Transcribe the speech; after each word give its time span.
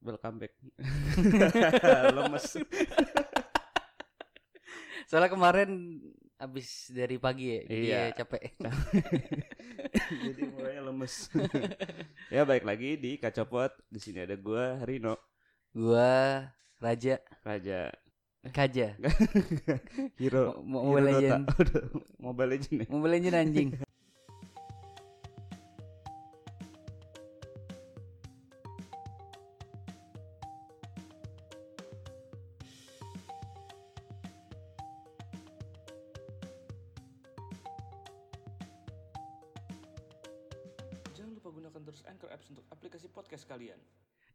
welcome 0.00 0.38
back. 0.38 0.52
Lemes. 2.16 2.46
Soalnya 5.08 5.32
kemarin 5.32 6.00
abis 6.36 6.92
dari 6.92 7.16
pagi 7.16 7.50
ya, 7.50 7.60
jadi 7.64 7.80
Iya. 7.82 7.98
ya 7.98 8.14
capek. 8.14 8.42
Jadi 10.08 10.42
mulainya 10.48 10.82
lemes. 10.84 11.32
ya 12.34 12.44
baik 12.44 12.62
lagi 12.62 12.94
di 12.94 13.16
Kacopot. 13.16 13.72
Di 13.88 13.98
sini 13.98 14.22
ada 14.22 14.36
gua 14.36 14.78
Rino 14.84 15.16
Gua 15.72 16.44
Raja 16.78 17.18
Raja 17.42 17.90
Kaja. 18.48 18.94
Hero 20.20 20.62
Mo- 20.62 20.84
Hero 20.86 20.94
Mobile 20.94 21.08
Dota. 21.08 21.18
Legend. 21.18 21.42
Mobile 22.22 22.48
Legend 22.54 22.76
ya. 22.78 22.86
Mobile 22.88 23.12
Legend 23.18 23.34
anjing. 23.36 23.68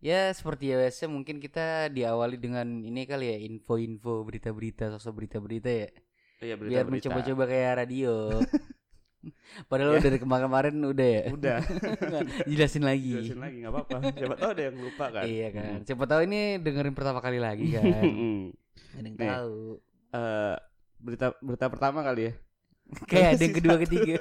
Ya 0.04 0.28
seperti 0.36 0.76
biasa 0.76 1.08
mungkin 1.08 1.40
kita 1.40 1.88
diawali 1.88 2.36
dengan 2.36 2.68
ini 2.84 3.08
kali 3.08 3.32
ya 3.32 3.38
info-info 3.40 4.28
berita-berita 4.28 4.92
sosok 4.92 5.24
berita-berita 5.24 5.72
ya. 5.72 5.90
Iya 6.44 6.56
Biar 6.60 6.86
mencoba-coba 6.92 7.44
kayak 7.48 7.88
radio. 7.88 8.36
Padahal 9.72 9.96
Ya. 9.96 10.04
dari 10.04 10.20
kemarin-kemarin 10.20 10.76
udah 10.84 11.08
ya. 11.08 11.24
Udah. 11.32 11.58
Jelasin 12.52 12.84
lagi. 12.84 13.16
Jelasin 13.16 13.40
lagi 13.40 13.56
nggak 13.64 13.72
apa-apa. 13.72 13.98
Siapa 14.12 14.36
tahu 14.36 14.50
ada 14.52 14.64
yang 14.68 14.76
lupa 14.76 15.06
kan. 15.08 15.24
Iya 15.24 15.48
kan. 15.56 15.78
Siapa 15.88 16.04
tahu 16.04 16.22
ini 16.28 16.42
dengerin 16.60 16.96
pertama 17.00 17.20
kali 17.24 17.40
lagi 17.40 17.68
kan. 17.72 17.84
Mm. 17.88 18.44
Ada 19.00 19.08
yang 19.08 19.16
tahu. 19.16 19.56
Eh, 20.12 20.56
berita 21.00 21.26
berita 21.40 21.66
pertama 21.72 22.04
kali 22.04 22.22
ya. 22.28 22.34
Kayak 23.10 23.40
ada 23.40 23.44
yang 23.48 23.56
kedua 23.56 23.76
ketiga. 23.80 24.16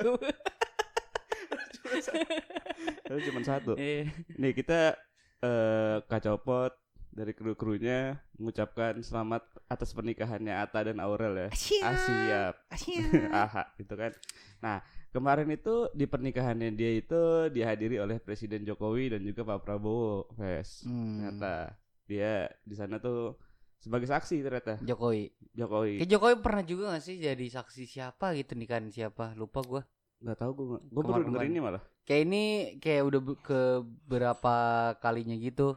Tapi 3.02 3.19
cuma 3.27 3.41
satu. 3.42 3.74
Eh, 3.74 4.06
Nih 4.39 4.55
kita 4.55 4.94
eh 5.43 5.98
kacopot 6.07 6.73
dari 7.12 7.37
kru-krunya 7.37 8.17
mengucapkan 8.41 8.97
selamat 9.05 9.45
atas 9.69 9.93
pernikahannya 9.93 10.55
Ata 10.65 10.89
dan 10.89 10.98
Aurel 11.03 11.37
ya. 11.37 11.48
Ah, 11.85 11.97
siap. 12.01 12.55
Aha, 13.45 13.69
gitu 13.77 13.95
kan. 14.01 14.17
Nah, 14.65 14.81
kemarin 15.13 15.51
itu 15.53 15.93
di 15.93 16.09
pernikahannya 16.09 16.73
dia 16.73 16.97
itu 16.97 17.53
dihadiri 17.53 18.01
oleh 18.01 18.17
Presiden 18.17 18.65
Jokowi 18.65 19.13
dan 19.13 19.20
juga 19.29 19.45
Pak 19.45 19.61
Prabowo, 19.61 20.33
Ves. 20.41 20.89
Hmm. 20.89 21.20
Ternyata 21.20 21.77
dia 22.09 22.48
di 22.65 22.75
sana 22.75 22.97
tuh 22.97 23.37
sebagai 23.77 24.09
saksi 24.09 24.41
ternyata 24.41 24.81
Jokowi. 24.81 25.29
Jokowi. 25.53 26.01
Kayak 26.01 26.11
Jokowi 26.17 26.35
pernah 26.41 26.65
juga 26.65 26.97
gak 26.97 27.05
sih 27.05 27.20
jadi 27.20 27.47
saksi 27.51 27.85
siapa 27.85 28.33
gitu 28.41 28.57
nikahan 28.57 28.89
siapa? 28.89 29.37
Lupa 29.37 29.61
gua. 29.61 29.83
Nggak 30.23 30.39
tahu 30.39 30.51
gue, 30.55 30.65
gue 30.81 31.03
baru 31.03 31.23
denger 31.27 31.42
ini 31.45 31.59
malah. 31.59 31.83
Kayak 32.03 32.23
ini 32.27 32.42
kayak 32.78 33.03
udah 33.06 33.20
ke 33.42 33.61
berapa 34.06 34.55
kalinya 34.98 35.34
gitu. 35.34 35.75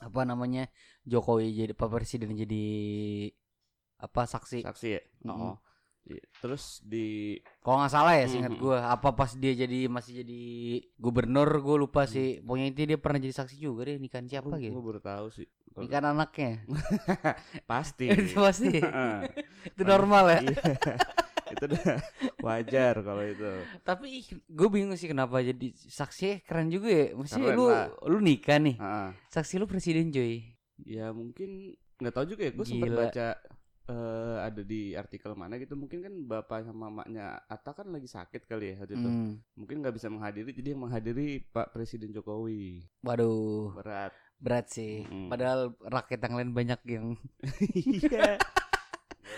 Apa 0.00 0.24
namanya? 0.24 0.68
Jokowi 1.04 1.52
jadi 1.52 1.72
Pak 1.72 1.88
Presiden 1.88 2.32
jadi 2.32 2.66
apa 3.98 4.24
saksi. 4.24 4.64
Saksi 4.64 4.88
ya. 4.88 5.00
Mm-mm. 5.24 5.52
Oh. 5.52 5.56
Iya. 6.04 6.20
Terus 6.36 6.84
di 6.84 7.40
Kalau 7.64 7.80
nggak 7.80 7.92
salah 7.92 8.12
ya 8.12 8.28
seingat 8.28 8.52
Mhm. 8.52 8.60
gua 8.60 8.92
apa 8.92 9.16
pas 9.16 9.32
dia 9.32 9.56
jadi 9.56 9.88
masih 9.88 10.20
jadi 10.20 10.42
gubernur 11.00 11.48
gue 11.64 11.76
lupa 11.80 12.04
sih. 12.04 12.44
Pokoknya 12.44 12.68
itu 12.68 12.84
dia 12.84 12.98
pernah 13.00 13.16
jadi 13.16 13.32
saksi 13.32 13.56
juga 13.56 13.88
deh 13.88 13.96
nikahan 13.96 14.28
siapa 14.28 14.52
gue 14.52 14.68
gitu. 14.68 14.76
baru 14.84 15.00
tahu 15.00 15.32
sih. 15.32 15.48
Nikahan 15.80 16.12
anaknya. 16.12 16.60
Pasti. 17.70 18.12
itu 18.12 18.36
pasti. 18.36 18.84
Heeh. 18.84 19.16
itu 19.72 19.82
normal 19.82 20.24
ya. 20.36 20.40
Itu 21.54 21.64
udah 21.66 21.86
wajar 22.40 22.94
kalau 22.98 23.22
itu. 23.22 23.50
Tapi 23.80 24.06
gue 24.44 24.68
bingung 24.68 24.94
sih 24.94 25.06
kenapa 25.06 25.38
jadi 25.38 25.70
saksi 25.72 26.42
keren 26.42 26.68
juga 26.68 26.88
ya. 26.90 27.06
Maksudnya 27.12 27.48
Keren 27.48 27.56
lu 27.56 27.64
lah. 27.68 27.86
lu 28.04 28.18
nikah 28.18 28.58
nih. 28.58 28.76
Heeh. 28.76 29.08
Saksi 29.28 29.54
lu 29.56 29.64
presiden 29.64 30.10
Joy. 30.10 30.42
Ya 30.80 31.08
mungkin 31.10 31.72
nggak 31.96 32.12
tahu 32.12 32.26
juga 32.28 32.42
ya. 32.44 32.52
Gue 32.52 32.66
sempat 32.66 32.90
baca 32.90 33.26
eh, 33.84 34.36
ada 34.42 34.60
di 34.60 34.92
artikel 34.92 35.32
mana 35.32 35.54
gitu. 35.56 35.72
Mungkin 35.72 35.98
kan 36.00 36.14
bapak 36.20 36.64
sama 36.64 36.88
mamanya 36.88 37.38
Atta 37.44 37.72
kan 37.72 37.86
lagi 37.86 38.06
sakit 38.06 38.44
kali 38.44 38.74
ya 38.74 38.80
waktu 38.80 38.94
itu. 38.94 39.06
Hmm. 39.06 39.38
Mungkin 39.54 39.80
nggak 39.80 39.94
bisa 39.94 40.08
menghadiri. 40.08 40.50
Jadi 40.50 40.68
yang 40.70 40.82
menghadiri 40.82 41.26
Pak 41.46 41.70
Presiden 41.70 42.10
Jokowi. 42.10 42.82
Waduh, 43.00 43.76
Berat. 43.76 44.12
berat 44.34 44.66
sih. 44.68 45.04
Mm-mm. 45.04 45.30
Padahal 45.30 45.72
rakyat 45.80 46.20
yang 46.20 46.34
lain 46.36 46.50
banyak 46.52 46.80
yang 46.84 47.06
Iya. 47.78 48.36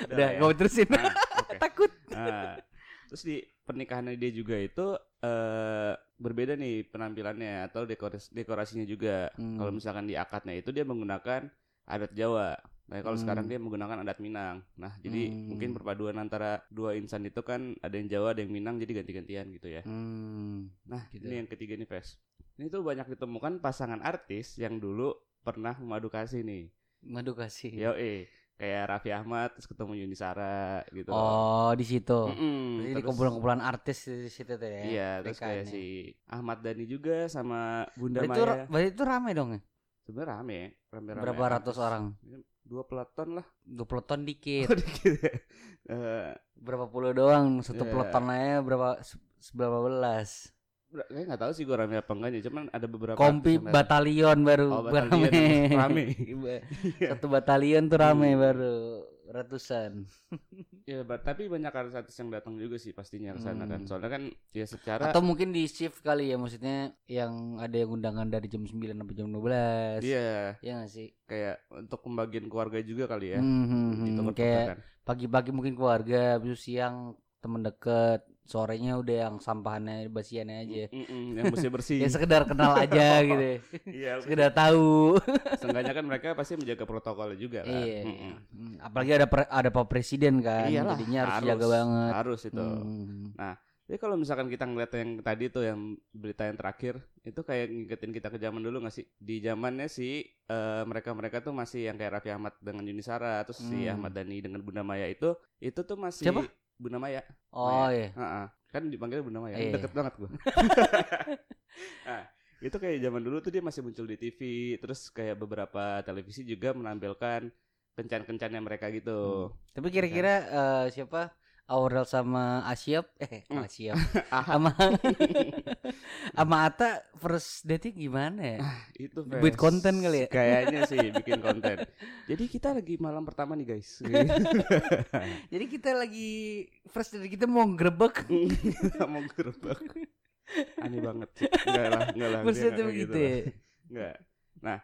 udah 0.08 0.28
ya. 0.28 0.38
gue 0.38 0.50
terusin. 0.56 0.88
Nah, 0.88 1.08
Takut. 1.64 1.90
Nah, 2.10 2.58
terus 3.06 3.22
di 3.22 3.36
pernikahannya 3.66 4.14
dia 4.18 4.30
juga 4.30 4.56
itu 4.58 4.86
eh 5.22 5.94
berbeda 6.16 6.56
nih 6.56 6.88
penampilannya 6.88 7.68
atau 7.68 7.84
dekorasi 7.84 8.32
dekorasinya 8.32 8.86
juga. 8.88 9.28
Hmm. 9.36 9.60
Kalau 9.60 9.72
misalkan 9.74 10.08
di 10.08 10.16
akadnya 10.16 10.56
itu 10.56 10.72
dia 10.72 10.82
menggunakan 10.82 11.48
adat 11.86 12.12
Jawa. 12.16 12.56
Nah, 12.86 13.02
kalau 13.02 13.18
Hmm. 13.18 13.24
sekarang 13.26 13.46
dia 13.50 13.58
menggunakan 13.58 13.98
adat 14.06 14.22
Minang. 14.22 14.62
Nah, 14.78 14.94
jadi 15.02 15.26
Hmm. 15.26 15.50
mungkin 15.50 15.74
perpaduan 15.74 16.16
antara 16.16 16.62
dua 16.70 16.94
insan 16.94 17.26
itu 17.26 17.42
kan 17.42 17.74
ada 17.82 17.98
yang 17.98 18.06
Jawa, 18.06 18.30
ada 18.30 18.46
yang 18.46 18.54
Minang, 18.54 18.78
jadi 18.78 19.02
ganti-gantian 19.02 19.50
gitu 19.50 19.66
ya. 19.66 19.82
Hmm. 19.82 20.70
Nah, 20.86 21.02
Gitu. 21.10 21.26
ini 21.26 21.42
yang 21.42 21.50
ketiga 21.50 21.74
nih, 21.74 21.88
Ves. 21.90 22.14
Ini 22.56 22.70
tuh 22.70 22.86
banyak 22.86 23.10
ditemukan 23.10 23.58
pasangan 23.58 23.98
artis 24.00 24.54
yang 24.56 24.78
dulu 24.78 25.10
pernah 25.42 25.74
memadu 25.76 26.06
kasih 26.08 26.46
nih. 26.46 26.70
Madu 27.02 27.34
kasih. 27.34 27.74
Yo, 27.74 27.92
eh, 27.98 28.30
kayak 28.56 28.82
Raffi 28.88 29.12
Ahmad 29.12 29.52
terus 29.52 29.68
ketemu 29.68 29.92
Yuni 30.00 30.16
Sara 30.16 30.80
gitu. 30.88 31.12
Oh, 31.12 31.70
di 31.72 31.84
situ. 31.84 32.20
Mm-mm, 32.26 32.80
Jadi 32.80 32.92
terus- 32.94 33.06
kumpulan-kumpulan 33.06 33.60
artis 33.60 33.98
di 34.04 34.26
situ 34.26 34.56
tuh 34.56 34.64
ya. 34.64 34.82
Iya, 34.82 35.10
terus 35.20 35.38
kayak 35.38 35.64
si 35.66 35.84
Ahmad 36.26 36.60
Dhani 36.60 36.84
juga 36.84 37.28
sama 37.28 37.84
Bunda 37.94 38.20
Berarti 38.20 38.32
itu, 38.32 38.42
Maya. 38.42 38.64
berarti 38.66 38.88
itu 38.90 39.02
rame 39.04 39.30
dong 39.30 39.50
ya? 39.52 39.60
Sebenarnya 40.02 40.32
rame, 40.32 40.58
rame-rame. 40.88 41.22
Berapa 41.22 41.44
ratus 41.52 41.76
orang? 41.76 42.04
Dua 42.62 42.82
peleton 42.82 43.28
lah. 43.38 43.46
20 43.62 44.02
ton 44.02 44.20
dikit. 44.22 44.66
Oh, 44.70 44.74
dikit 44.74 45.12
ya. 45.16 45.32
Eh, 45.86 46.30
berapa 46.56 46.88
puluh 46.88 47.12
doang? 47.12 47.60
Satu 47.60 47.84
peloton 47.84 48.26
aja 48.26 48.58
berapa 48.58 48.98
se- 49.00 49.20
berapa 49.52 49.78
belas? 49.82 50.50
Kayaknya 50.86 51.24
nggak 51.26 51.42
tahu 51.42 51.52
sih 51.52 51.64
gue 51.64 51.76
rame 51.76 51.96
apa 51.96 52.12
enggaknya, 52.12 52.40
cuman 52.42 52.64
ada 52.70 52.86
beberapa. 52.86 53.18
Kompi 53.18 53.58
batalion 53.58 54.38
baru 54.40 54.68
Oh, 54.70 54.82
batalion 54.86 55.28
rame. 55.28 55.74
rame. 55.82 56.04
Iya. 56.96 57.10
Satu 57.12 57.26
batalion 57.26 57.86
tuh 57.86 57.98
rame 57.98 58.30
Hmm. 58.30 58.40
baru 58.40 58.74
ratusan. 59.26 60.06
Ya, 60.86 61.02
tapi 61.02 61.50
banyak 61.50 61.74
artis 61.74 62.14
yang 62.14 62.30
datang 62.30 62.54
juga 62.54 62.78
sih 62.78 62.94
pastinya 62.94 63.34
ke 63.34 63.42
sana 63.42 63.66
kan. 63.66 63.82
Hmm. 63.82 63.90
Soalnya 63.90 64.06
kan 64.06 64.22
ya 64.54 64.62
secara 64.62 65.10
Atau 65.10 65.18
mungkin 65.18 65.50
di 65.50 65.66
shift 65.66 65.98
kali 65.98 66.30
ya 66.30 66.38
maksudnya 66.38 66.94
yang 67.04 67.58
ada 67.58 67.74
yang 67.74 67.90
undangan 67.90 68.30
dari 68.30 68.46
jam 68.46 68.62
9 68.62 68.94
sampai 68.94 69.16
jam 69.18 69.26
12. 69.26 69.98
dia 69.98 70.54
Iya 70.62 70.72
gak 70.78 70.86
sih? 70.88 71.10
kayak 71.26 71.66
untuk 71.74 71.98
pembagian 72.00 72.46
keluarga 72.46 72.78
juga 72.80 73.10
kali 73.10 73.34
ya. 73.34 73.42
Hmm, 73.42 73.66
hmm, 73.66 73.90
hmm. 73.90 74.14
tempat 74.14 74.34
Kayak 74.38 74.62
kan. 74.64 74.78
pagi-pagi 75.02 75.50
mungkin 75.50 75.74
keluarga, 75.74 76.38
habis 76.38 76.62
siang 76.62 76.96
temen 77.42 77.66
deket, 77.66 78.22
sorenya 78.46 78.94
udah 78.94 79.16
yang 79.22 79.34
sampahannya 79.36 80.06
basiannya 80.06 80.56
aja. 80.62 80.84
Mm-mm, 80.88 81.24
yang 81.34 81.44
bersih-bersih. 81.50 81.98
Ya 82.02 82.08
sekedar 82.08 82.46
kenal 82.46 82.72
aja 82.72 83.06
gitu. 83.26 83.44
Iya, 83.84 84.22
Sekedar 84.22 84.50
tahu. 84.50 85.18
seenggaknya 85.56 85.92
kan 85.92 86.04
mereka 86.04 86.26
pasti 86.32 86.54
menjaga 86.54 86.82
protokolnya 86.82 87.34
juga 87.34 87.60
kan. 87.60 87.74
Iya. 87.76 88.00
Mm-mm. 88.02 88.32
Hmm, 88.48 88.74
Apalagi 88.80 89.12
ada 89.12 89.26
pre- 89.26 89.50
ada 89.50 89.68
Pak 89.68 89.86
Presiden 89.86 90.40
kan. 90.40 90.66
Iyalah, 90.66 90.94
Jadinya 90.94 91.20
harus, 91.28 91.44
jaga 91.44 91.66
banget. 91.68 92.12
Harus 92.14 92.40
itu. 92.42 92.62
Hmm. 92.62 93.54
Jadi 93.86 94.02
kalau 94.02 94.18
misalkan 94.18 94.46
kita 94.46 94.66
ngeliat 94.66 94.90
yang 94.98 95.22
tadi 95.22 95.46
tuh 95.46 95.62
yang 95.62 95.78
berita 96.10 96.42
yang 96.42 96.58
terakhir 96.58 96.98
itu 97.22 97.38
kayak 97.38 97.70
ngikutin 97.70 98.10
kita 98.12 98.28
ke 98.28 98.38
zaman 98.40 98.58
dulu 98.58 98.82
gak 98.82 98.90
sih? 98.92 99.06
Di 99.14 99.38
zamannya 99.38 99.86
si 99.86 100.26
eh, 100.26 100.82
mereka-mereka 100.82 101.38
tuh 101.40 101.54
masih 101.54 101.86
yang 101.86 101.94
kayak 101.94 102.18
Raffi 102.18 102.30
Ahmad 102.30 102.58
dengan 102.58 102.82
Yuni 102.82 102.98
Sara, 102.98 103.46
terus 103.46 103.62
si 103.62 103.86
Hmm. 103.86 103.94
Ahmad 103.94 104.10
Dhani 104.10 104.42
dengan 104.42 104.58
Bunda 104.58 104.82
Maya 104.82 105.06
itu 105.06 105.38
itu 105.58 105.78
tuh 105.80 105.94
masih 105.94 106.26
Siapa? 106.26 106.42
Bunda 106.76 106.98
Maya. 107.00 107.24
Oh 107.52 107.88
iya. 107.88 108.12
Heeh. 108.12 108.46
Kan 108.72 108.82
dipanggilnya 108.92 109.24
Bunda 109.24 109.40
Maya. 109.40 109.56
Iya. 109.56 109.80
Deket 109.80 109.92
banget 109.96 110.12
gua. 110.20 110.30
nah, 112.08 112.22
itu 112.60 112.76
kayak 112.76 112.98
zaman 113.00 113.22
dulu 113.24 113.36
tuh 113.40 113.52
dia 113.52 113.62
masih 113.64 113.80
muncul 113.84 114.04
di 114.04 114.16
TV, 114.20 114.40
terus 114.80 115.08
kayak 115.12 115.36
beberapa 115.40 116.00
televisi 116.04 116.44
juga 116.44 116.76
menampilkan 116.76 117.48
kencan-kencannya 117.96 118.60
mereka 118.60 118.92
gitu. 118.92 119.52
Tapi 119.72 119.88
kira-kira 119.88 120.34
eh, 120.44 120.84
siapa? 120.92 121.32
Aurel 121.66 122.06
sama 122.06 122.62
Asyap 122.64 123.10
eh 123.18 123.42
Hmm. 123.46 123.62
Asyap 123.62 123.98
Ah, 124.34 124.46
sama 124.46 124.70
sama 126.36 126.56
Ata 126.62 127.02
first 127.16 127.66
dating 127.66 127.98
gimana 127.98 128.38
ya? 128.38 128.58
itu 128.96 129.18
Buat 129.20 129.54
Fes. 129.54 129.58
konten 129.58 129.94
kali 129.98 130.24
ya? 130.24 130.28
Kayaknya 130.30 130.80
sih 130.86 130.98
bikin 131.10 131.42
konten. 131.42 131.76
Jadi 132.24 132.44
kita 132.46 132.70
lagi 132.70 132.94
malam 132.96 133.26
pertama 133.26 133.54
nih 133.54 133.66
guys. 133.68 133.98
Jadi 135.52 135.64
kita 135.66 135.90
lagi 135.92 136.30
first 136.86 137.12
date 137.12 137.28
kita 137.28 137.44
mau 137.44 137.66
grebek 137.68 138.26
kita 138.26 139.04
mau 139.04 139.22
gerbak. 139.26 139.80
Aneh 140.78 141.02
banget 141.02 141.28
sih. 141.34 141.50
Enggak 141.66 141.86
lah, 141.90 142.02
enggak 142.14 142.30
lah. 142.30 142.40
first 142.42 142.62
date 142.62 142.78
begitu 142.80 143.10
lah. 143.12 143.26
ya. 143.26 143.38
Enggak. 143.86 144.16
Nah, 144.56 144.78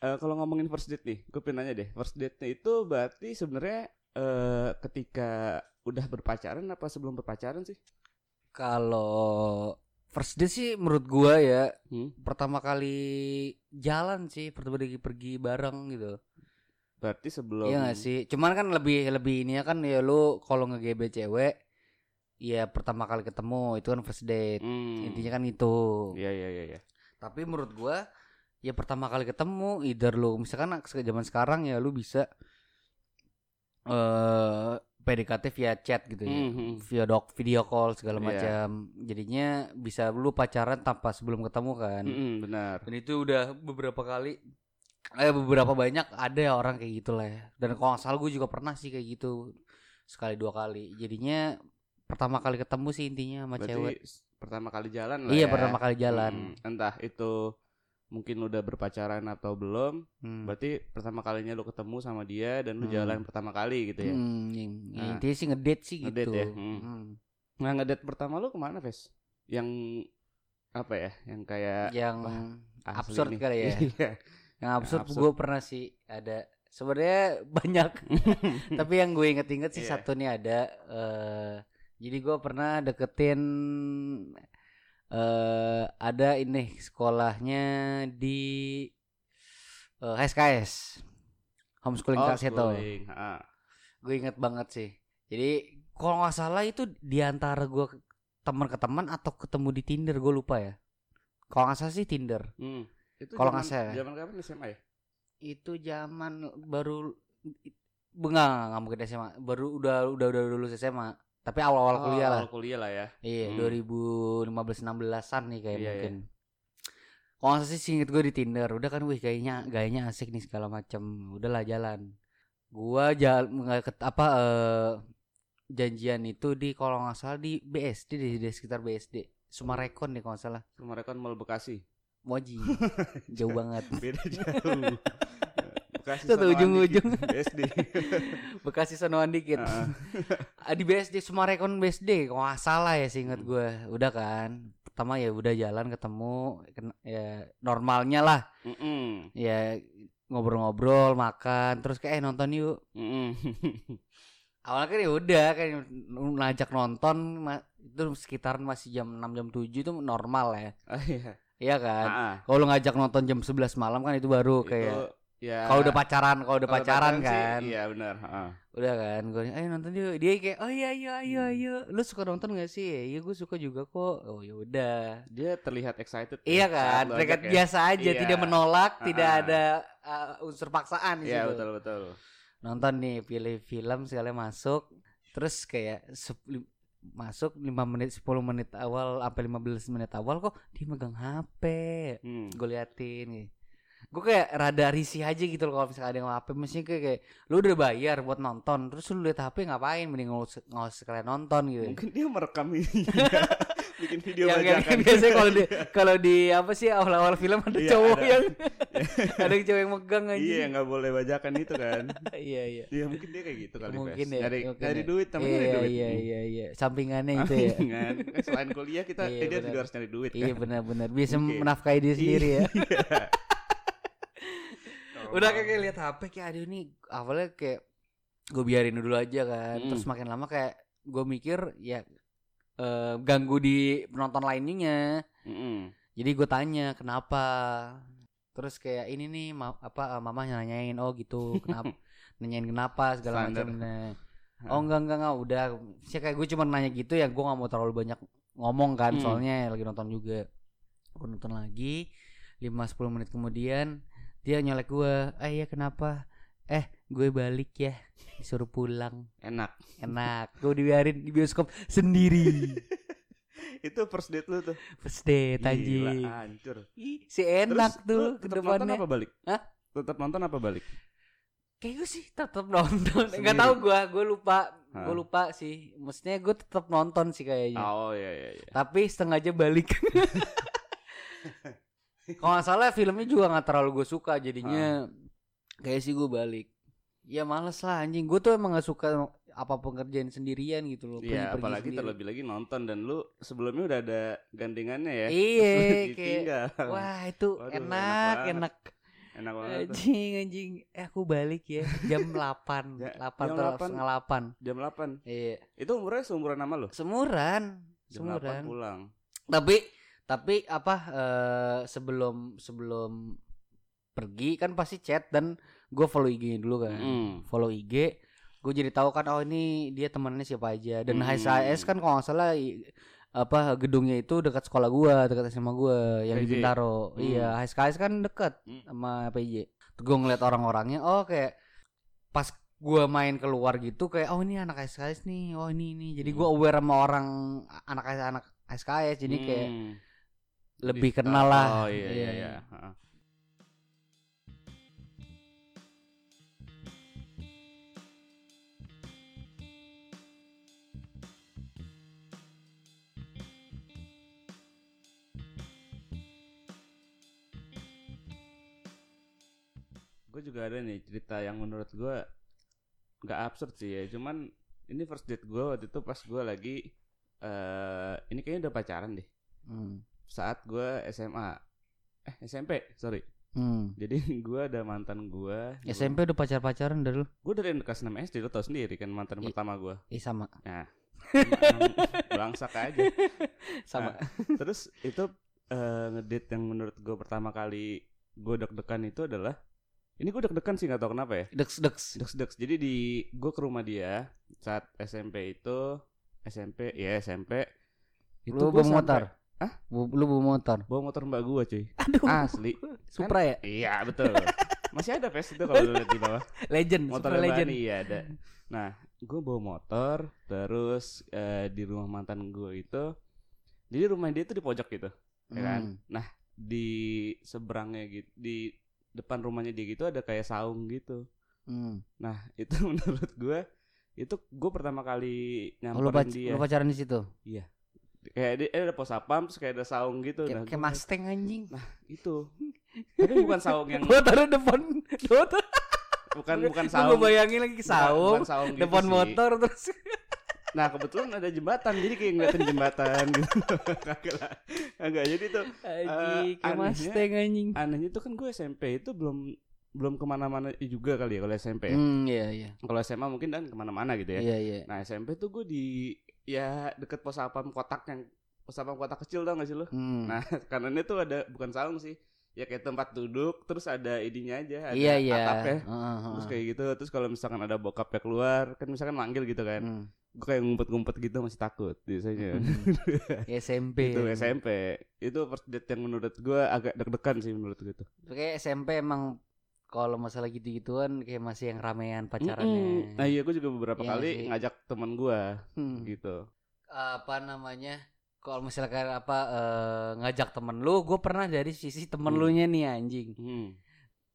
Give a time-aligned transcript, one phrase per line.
[0.00, 3.90] uh, kalau ngomongin first date nih, gue pengen nanya deh, first date-nya itu berarti sebenarnya
[4.16, 7.76] uh, ketika udah berpacaran apa sebelum berpacaran sih?
[8.52, 9.76] Kalau
[10.08, 12.24] first date sih menurut gua ya hmm?
[12.24, 16.16] pertama kali jalan sih pertama kali pergi bareng gitu.
[16.98, 18.18] Berarti sebelum Iya gak sih?
[18.26, 21.54] Cuman kan lebih lebih ini ya kan ya lu kalau ngegebe cewek
[22.38, 24.62] ya pertama kali ketemu itu kan first date.
[24.62, 25.06] Hmm.
[25.06, 25.76] Intinya kan itu.
[26.18, 26.80] Iya iya iya iya.
[27.22, 28.06] Tapi menurut gua
[28.58, 32.26] ya pertama kali ketemu either lu misalkan zaman sekarang ya lu bisa
[33.88, 34.76] eh uh,
[35.08, 36.70] PDKT via chat gitu ya, mm-hmm.
[36.84, 38.28] via dok video call segala yeah.
[38.28, 38.66] macam.
[39.00, 42.04] Jadinya bisa lu pacaran tanpa sebelum ketemu kan.
[42.04, 42.76] Mm-hmm, benar.
[42.84, 44.36] Dan itu udah beberapa kali
[45.16, 47.42] eh beberapa banyak ada ya orang kayak gitu lah ya.
[47.56, 49.56] Dan kalau nggak salah gue juga pernah sih kayak gitu
[50.04, 50.92] sekali dua kali.
[51.00, 51.56] Jadinya
[52.04, 53.96] pertama kali ketemu sih intinya sama Berarti cewek.
[54.38, 55.48] Pertama kali jalan lah Iya, ya.
[55.48, 56.32] pertama kali jalan.
[56.36, 57.32] Hmm, entah itu
[58.08, 60.48] mungkin udah berpacaran atau belum hmm.
[60.48, 62.94] berarti pertama kalinya lu ketemu sama dia dan lu hmm.
[62.96, 66.78] jalan pertama kali gitu ya hmm, nah, intinya sih ngedate sih ngedate gitu ya hmm.
[66.80, 67.04] Hmm.
[67.60, 69.12] nah ngedate pertama lu ke mana Ves
[69.44, 69.68] yang
[70.72, 72.16] apa ya yang kayak yang
[72.84, 73.40] absurd nih.
[73.40, 74.10] kali ya iya.
[74.60, 75.20] yang absurd, absurd.
[75.20, 77.90] gue pernah sih ada sebenarnya banyak
[78.80, 79.92] tapi yang gue inget-inget sih yeah.
[79.96, 80.58] satu nih ada
[80.88, 81.54] uh,
[81.98, 83.40] jadi gue pernah deketin
[85.12, 87.64] uh, ada ini sekolahnya
[88.12, 88.84] di
[90.04, 91.02] uh, eh, HSKS
[91.84, 92.64] homeschooling oh, itu
[93.98, 94.88] gue inget banget sih.
[95.28, 97.86] Jadi kalau nggak salah itu di antara gue
[98.46, 100.74] teman ke teman atau ketemu di Tinder gue lupa ya.
[101.50, 102.42] Kalau nggak salah sih Tinder.
[102.58, 102.86] Hmm.
[103.34, 104.34] kalau nggak salah zaman kapan?
[104.38, 104.78] SMA ya?
[105.42, 107.14] Itu zaman baru
[108.18, 111.14] enggak nggak mungkin SMA baru udah udah udah lulus SMA
[111.48, 112.40] tapi awal-awal oh, kuliah lah.
[112.44, 113.06] Awal kuliah lah ya.
[113.24, 114.52] Iya, hmm.
[114.52, 116.14] 2015 16-an nih kayak iya, mungkin.
[116.20, 116.36] Iya.
[117.38, 120.68] Kalau nggak sih inget gue di Tinder, udah kan wih kayaknya gayanya asik nih segala
[120.68, 121.32] macam.
[121.32, 122.12] Udahlah jalan.
[122.68, 124.92] Gua jalan nggak apa uh,
[125.72, 129.24] janjian itu di kalau nggak salah di BSD di, di sekitar BSD.
[129.48, 130.62] Sumarekon nih kalau nggak salah.
[130.76, 131.80] Sumarekon Mall Bekasi.
[132.28, 132.60] Moji.
[133.38, 133.88] jauh banget.
[133.96, 135.00] Beda jauh.
[136.08, 137.60] Bekasi Satu ujung-ujung BSD.
[138.64, 139.60] Bekasi sonoan dikit.
[139.60, 139.92] Uh.
[140.78, 143.92] di BSD Sumarekon BSD kalau nggak salah ya sih inget gue.
[143.92, 144.72] Udah kan.
[144.80, 146.64] Pertama ya udah jalan ketemu
[147.04, 148.40] ya normalnya lah.
[148.64, 149.06] Mm -mm.
[149.36, 149.76] Ya
[150.32, 152.80] ngobrol-ngobrol, makan, terus kayak eh, nonton yuk.
[152.96, 153.96] Mm -mm.
[154.64, 155.68] Awalnya kan ya udah kan
[156.40, 157.16] ngajak nonton
[157.84, 160.70] itu sekitaran masih jam 6 jam 7 itu normal ya.
[160.88, 161.36] Oh, iya.
[161.58, 162.08] Iya kan.
[162.48, 165.70] Kalau ngajak nonton jam 11 malam kan itu baru itu kayak Ya.
[165.70, 167.62] Kalau udah pacaran, kalau udah pacaran, kan.
[167.62, 168.14] Sih, iya benar.
[168.26, 168.50] Uh.
[168.74, 170.14] Udah kan, gue ayo nonton yuk.
[170.18, 171.58] Dia kayak, oh iya iya iya hmm.
[171.62, 171.74] iya.
[171.94, 173.14] Lu suka nonton gak sih?
[173.14, 174.26] Iya gue suka juga kok.
[174.26, 175.22] Oh ya udah.
[175.30, 176.42] Dia terlihat excited.
[176.42, 177.50] Iya kan, terlihat ya.
[177.54, 178.18] biasa aja, iya.
[178.18, 179.62] tidak menolak, uh tidak ada
[180.02, 182.02] uh, unsur paksaan Iya betul betul.
[182.58, 184.90] Nonton nih, pilih film sekali masuk,
[185.30, 186.02] terus kayak
[187.14, 191.62] masuk 5 menit 10 menit awal sampai 15 menit awal kok dia megang HP.
[192.26, 192.50] Hmm.
[192.50, 193.46] Gue liatin nih
[194.08, 197.20] gue kayak rada risih aja gitu loh kalau misalnya ada yang HP mesti kayak, kayak
[197.52, 200.08] lu udah bayar buat nonton terus lu lihat HP ngapain?
[200.08, 201.84] Mending nggak sekalian nonton gitu.
[201.92, 203.04] Mungkin dia merekam ini.
[203.98, 205.62] Bikin video yang, yang, yang biasanya kalau di
[205.98, 208.30] kalau di apa sih awal-awal film ada iya, cowok ada.
[208.30, 208.44] yang
[209.44, 212.02] ada cowok yang megang aja iya nggak boleh bajakan itu kan.
[212.30, 212.84] Iya iya.
[212.94, 215.08] Iya mungkin dia kayak gitu kali mungkin ya dari dari ya.
[215.10, 215.90] duit tapi iya, duit.
[215.90, 216.66] iya iya iya.
[216.78, 217.70] Sampingannya itu ya.
[217.74, 218.14] Sampingan.
[218.46, 220.56] selain kuliah kita iya, eh, dia juga harus nyari duit iya kan?
[220.62, 222.64] benar-benar bisa menafkahi diri sendiri ya.
[222.72, 223.48] Iya
[225.34, 227.80] udah kayak lihat HP kayak aduh nih awalnya kayak
[228.48, 229.76] gue biarin dulu aja kan.
[229.80, 229.88] Hmm.
[229.92, 232.04] terus makin lama kayak gue mikir ya
[232.80, 235.24] uh, ganggu di penonton lainnya.
[235.44, 235.92] Hmm.
[236.16, 237.44] jadi gue tanya kenapa?
[238.56, 240.96] Terus kayak ini nih ma apa uh, mama nanyain.
[240.98, 241.60] Oh gitu.
[241.60, 241.92] Kenapa
[242.40, 243.18] nanyain kenapa?
[243.20, 244.16] segala macamnya
[244.66, 245.62] oh enggak enggak enggak udah.
[246.02, 248.18] Sih kayak gue cuma nanya gitu ya gue nggak mau terlalu banyak
[248.58, 249.22] ngomong kan hmm.
[249.22, 250.48] soalnya lagi nonton juga.
[251.14, 252.10] Gue nonton lagi
[252.58, 254.02] 5-10 menit kemudian
[254.42, 256.26] dia nyolek gue eh ya kenapa?
[256.68, 257.94] Eh gue balik ya
[258.38, 259.26] disuruh pulang.
[259.42, 259.74] Enak.
[259.98, 260.54] Enak.
[260.62, 262.74] Gue dibiarin di bioskop sendiri.
[263.86, 264.76] Itu first date lu tuh?
[265.02, 266.86] First date aja hancur.
[267.26, 269.30] Si enak Terus, tuh ke depannya nonton apa balik?
[269.46, 269.62] Hah?
[269.98, 270.84] tetap nonton apa balik?
[271.78, 273.26] Kayak gue sih tetap nonton.
[273.42, 275.94] Nggak tahu gue gue lupa gue lupa sih.
[275.98, 277.82] Maksudnya gue tetap nonton sih kayaknya.
[277.82, 278.68] Oh iya iya, iya.
[278.70, 279.90] tapi setengah aja balik
[282.36, 285.80] Kalau nggak salah filmnya juga nggak terlalu gue suka jadinya uh.
[285.80, 286.68] kayak sih gue balik.
[287.24, 288.28] Ya males lah anjing.
[288.28, 291.20] Gue tuh emang gak suka apa pengerjaan sendirian gitu loh.
[291.20, 291.98] Iya, apalagi sendiri.
[292.00, 294.22] terlebih lagi nonton dan lu sebelumnya udah ada
[294.54, 295.28] gandengannya ya.
[295.28, 295.72] Iya,
[296.16, 298.74] kayak wah itu Waduh, enak, enak.
[299.38, 303.86] enak banget anjing anjing eh aku balik ya jam 8 Ya, 8 jam atau 8.
[303.86, 307.62] setengah 8 jam 8 iya itu umurnya seumuran sama lo semuran
[308.10, 308.98] jam semuran 8 pulang
[309.46, 309.76] tapi
[310.28, 313.32] tapi apa eh, sebelum sebelum
[314.12, 315.56] pergi kan pasti chat dan
[315.88, 317.32] gue follow IG dulu kan Mm.
[317.44, 318.20] follow IG
[318.58, 321.24] gue jadi tahu kan oh ini dia temannya siapa aja dan Hmm.
[321.24, 322.52] HSAS kan kalau nggak salah
[323.30, 326.48] apa gedungnya itu dekat sekolah gua dekat SMA gua yang di.
[326.50, 327.22] Bintaro Hmm.
[327.22, 328.82] iya HSKS kan dekat Hmm.
[328.84, 331.54] sama PJ gue ngeliat orang-orangnya oh kayak
[332.28, 336.30] pas gua main keluar gitu kayak oh ini anak HSKS nih oh ini ini jadi
[336.30, 337.26] gua aware sama orang
[337.84, 339.92] anak anak HSKS jadi kayak Hmm.
[340.78, 341.66] Lebih Di- kenal lah.
[341.84, 342.92] Oh iya iya iya Heeh.
[360.38, 362.16] gue juga ada nih cerita yang menurut gue
[363.26, 364.06] nggak absurd sih ya.
[364.06, 364.46] Cuman
[364.86, 366.76] ini first date gue waktu itu pas gue lagi
[367.42, 369.26] eh ini kayaknya udah pacaran deh.
[369.66, 369.98] Hmm.
[370.28, 371.56] Saat gue SMA
[372.24, 373.24] eh SMP sorry.
[373.48, 373.96] Hmm.
[373.96, 377.26] jadi gue ada mantan gue SMP udah pacar-pacaran dari lu?
[377.40, 380.46] Gue dari kelas 6 SD lo tau sendiri kan mantan I- pertama gue Ih sama.
[380.62, 380.84] Nah
[382.30, 383.04] belangsak aja.
[383.84, 384.16] Sama.
[384.46, 385.28] Terus itu
[385.68, 388.00] eh, ngedate yang menurut gue pertama kali
[388.38, 389.56] gue deg-degan itu adalah
[390.18, 391.46] ini gue deg-degan sih nggak tau kenapa ya.
[391.50, 392.94] Deks deks deg deg jadi di
[393.32, 394.28] gue ke rumah dia
[394.60, 395.98] saat SMP itu
[396.44, 397.64] SMP ya SMP
[398.44, 399.22] itu lu gua bawa motor
[399.58, 399.72] Hah?
[399.88, 400.78] Bu- lu bawa motor?
[400.84, 401.84] Bawa motor mbak gue cuy.
[401.98, 402.22] Aduh.
[402.24, 402.72] Asli.
[403.06, 403.56] Supra ya?
[403.60, 404.30] Iya betul.
[404.88, 406.42] Masih ada pes itu kalau lu lihat di bawah.
[406.68, 407.70] Legend motor Supra legend legend.
[407.76, 408.18] iya ada.
[408.68, 408.88] Nah
[409.18, 413.04] gue bawa motor terus eh, di rumah mantan gue itu
[413.88, 415.10] jadi rumah dia itu di pojok gitu
[415.48, 415.80] ya kan?
[415.82, 415.94] Hmm.
[416.06, 416.22] nah
[416.52, 416.86] di
[417.40, 418.70] seberangnya gitu di
[419.10, 421.26] depan rumahnya dia gitu ada kayak saung gitu.
[421.64, 421.98] Hmm.
[422.14, 423.58] nah itu menurut gue
[424.14, 425.34] itu gue pertama kali
[425.84, 426.52] Oh, lu, nyamperin pac- dia.
[426.52, 427.18] lu pacaran di situ
[428.28, 431.22] kayak eh, ada pos sapam terus kayak ada saung gitu kayak nah kayak gua- Mustang
[431.24, 431.62] anjing
[432.06, 432.36] itu
[433.14, 434.80] tapi bukan saung yang motor depan
[435.24, 435.62] motor
[436.30, 439.10] bukan bukan gue saung bayangin lagi bukan- saung bukan saung gitu depan sih.
[439.10, 439.84] motor terus
[440.68, 443.72] Nah kebetulan ada jembatan jadi kayak ngeliatin jembatan gitu.
[444.04, 444.52] Kagak lah.
[445.00, 449.56] Kagak jadi tuh anjing kayak anehnya- Mustang anjing anehnya tuh kan gue SMP itu belum
[449.90, 451.84] belum ke mana-mana juga kali ya kalau SMP.
[451.86, 451.96] ya.
[451.96, 454.40] hmm iya iya Kalau SMA mungkin dan ke mana-mana gitu ya.
[454.42, 456.12] iya iya Nah SMP tuh gue di
[456.48, 458.24] ya deket pos sapam kotak yang
[458.64, 459.84] pos sapam kotak kecil tau gak sih lo?
[459.92, 460.24] Hmm.
[460.24, 460.40] Nah
[460.72, 462.16] kanannya tuh ada bukan saung sih
[462.56, 465.76] ya kayak tempat duduk terus ada ininya aja ada iya iya atapnya.
[465.84, 466.48] Heeh, Terus heeh.
[466.50, 469.84] kayak gitu terus kalau misalkan ada bokapnya keluar kan misalkan manggil gitu kan.
[469.84, 470.04] Hmm.
[470.38, 472.58] Gue kayak ngumpet-ngumpet gitu masih takut biasanya.
[473.62, 474.66] SMP itu SMP
[475.20, 479.36] itu first date yang menurut gue agak deg-degan sih menurut gue tuh kayak SMP emang
[479.88, 484.28] kalau masalah gitu-gituan kayak masih yang ramean pacarannya nah iya gue juga beberapa Iya kali
[484.30, 484.46] sih.
[484.52, 485.40] ngajak teman gue
[485.74, 486.04] Hmm.
[486.04, 486.36] gitu
[486.88, 487.96] apa namanya
[488.38, 492.40] kalau misalnya kayak apa eh, ngajak temen lu gue pernah dari sisi temen Hmm.
[492.40, 493.68] lu nya nih anjing hmm.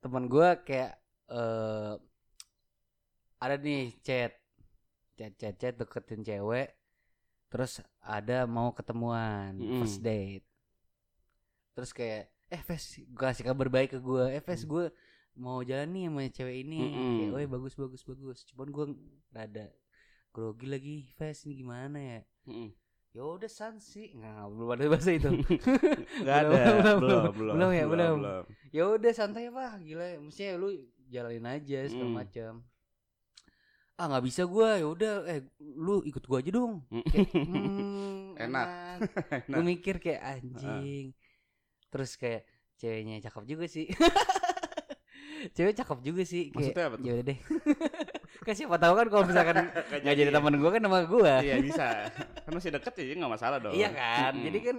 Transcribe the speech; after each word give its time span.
temen 0.01 0.25
gue 0.25 0.49
kayak 0.61 0.91
eh 1.29 1.93
ada 3.39 3.55
nih 3.57 3.91
chat 4.01 4.33
chat 5.13 5.33
chat 5.35 5.55
chat 5.55 5.73
deketin 5.75 6.23
cewek 6.23 6.73
terus 7.47 7.77
ada 8.01 8.49
mau 8.49 8.73
ketemuan 8.73 9.53
Mm-mm. 9.53 9.83
first 9.83 10.01
date 10.01 10.45
terus 11.73 11.93
kayak 11.93 12.29
eh 12.49 12.61
Ves 12.63 12.97
gue 12.97 13.13
kasih 13.19 13.45
kabar 13.45 13.69
baik 13.69 13.93
ke 13.93 13.99
gue 13.99 14.25
eh 14.31 14.41
Ves 14.41 14.63
Mm. 14.63 14.69
gue 14.69 14.85
mau 15.33 15.65
jalan 15.65 15.89
nih 15.91 16.03
sama 16.09 16.21
cewek 16.29 16.57
ini. 16.61 16.77
Mm-mm. 16.79 17.13
kayak 17.33 17.47
oh 17.47 17.51
bagus 17.57 17.73
bagus 17.73 18.01
bagus. 18.05 18.39
Cuman 18.49 18.67
gue 18.69 18.85
rada 19.29 19.65
grogi 20.29 20.65
lagi 20.65 20.95
Ves 21.15 21.45
ini 21.45 21.53
gimana 21.57 21.97
ya? 21.97 22.19
Mm-mm. 22.45 22.69
ya 23.13 23.21
udah 23.21 23.49
san 23.49 23.77
sih. 23.77 24.09
Nggak 24.13 24.45
belum 24.49 24.69
ada 24.73 24.83
bahasa 24.89 25.11
itu. 25.13 25.29
Nggak 26.25 26.37
ada. 26.37 26.49
Belum, 26.49 26.73
belum, 26.73 26.97
belum 26.99 27.33
belum 27.33 27.53
belum 27.57 27.69
ya, 27.71 27.85
belum. 27.85 28.15
belum. 28.21 28.43
ya 28.73 28.83
udah 28.89 29.11
santai 29.13 29.49
pak 29.49 29.73
gila. 29.81 30.07
Mestinya 30.17 30.53
lu 30.57 30.69
jalanin 31.09 31.45
aja 31.45 31.79
segala 31.85 32.09
Hmm. 32.09 32.17
macam. 32.17 32.53
Ah 33.93 34.05
nggak 34.09 34.25
bisa 34.25 34.41
gua. 34.49 34.81
Ya 34.81 34.87
udah 34.89 35.13
eh 35.29 35.45
lu 35.59 36.01
ikut 36.01 36.25
gua 36.25 36.41
aja 36.41 36.49
dong. 36.49 36.81
Mm. 36.89 37.05
Kayak, 37.05 37.27
hmm, 37.49 38.41
Enak. 38.41 38.67
gue 39.53 39.63
mikir 39.63 39.95
kayak 40.01 40.21
anjing. 40.41 41.13
Terus 41.93 42.17
kayak 42.17 42.49
ceweknya 42.73 43.21
cakep 43.21 43.43
juga 43.45 43.65
sih 43.69 43.85
cewek 45.51 45.73
cakep 45.73 45.99
juga 46.01 46.21
sih 46.23 46.47
kayak 46.47 46.55
Maksudnya 46.55 46.85
apa 46.85 46.95
tuh? 46.95 47.03
ya 47.03 47.11
udah 47.13 47.25
deh. 47.25 47.39
Kan 48.45 48.53
siapa 48.53 48.75
tahu 48.75 48.93
kan 48.93 49.07
kalau 49.07 49.23
misalkan 49.23 49.55
Nggak 50.03 50.15
jadi 50.15 50.31
teman 50.31 50.53
gua 50.55 50.69
kan 50.69 50.81
sama 50.81 50.99
gua. 51.03 51.33
Iya 51.39 51.55
bisa. 51.59 51.87
Kan 52.39 52.51
masih 52.51 52.71
deket 52.71 52.93
ya 52.97 53.15
nggak 53.15 53.31
masalah 53.31 53.57
dong. 53.57 53.71
Iya 53.71 53.89
kan? 53.89 54.31
Mm-mm. 54.33 54.45
jadi 54.45 54.59
kan 54.61 54.77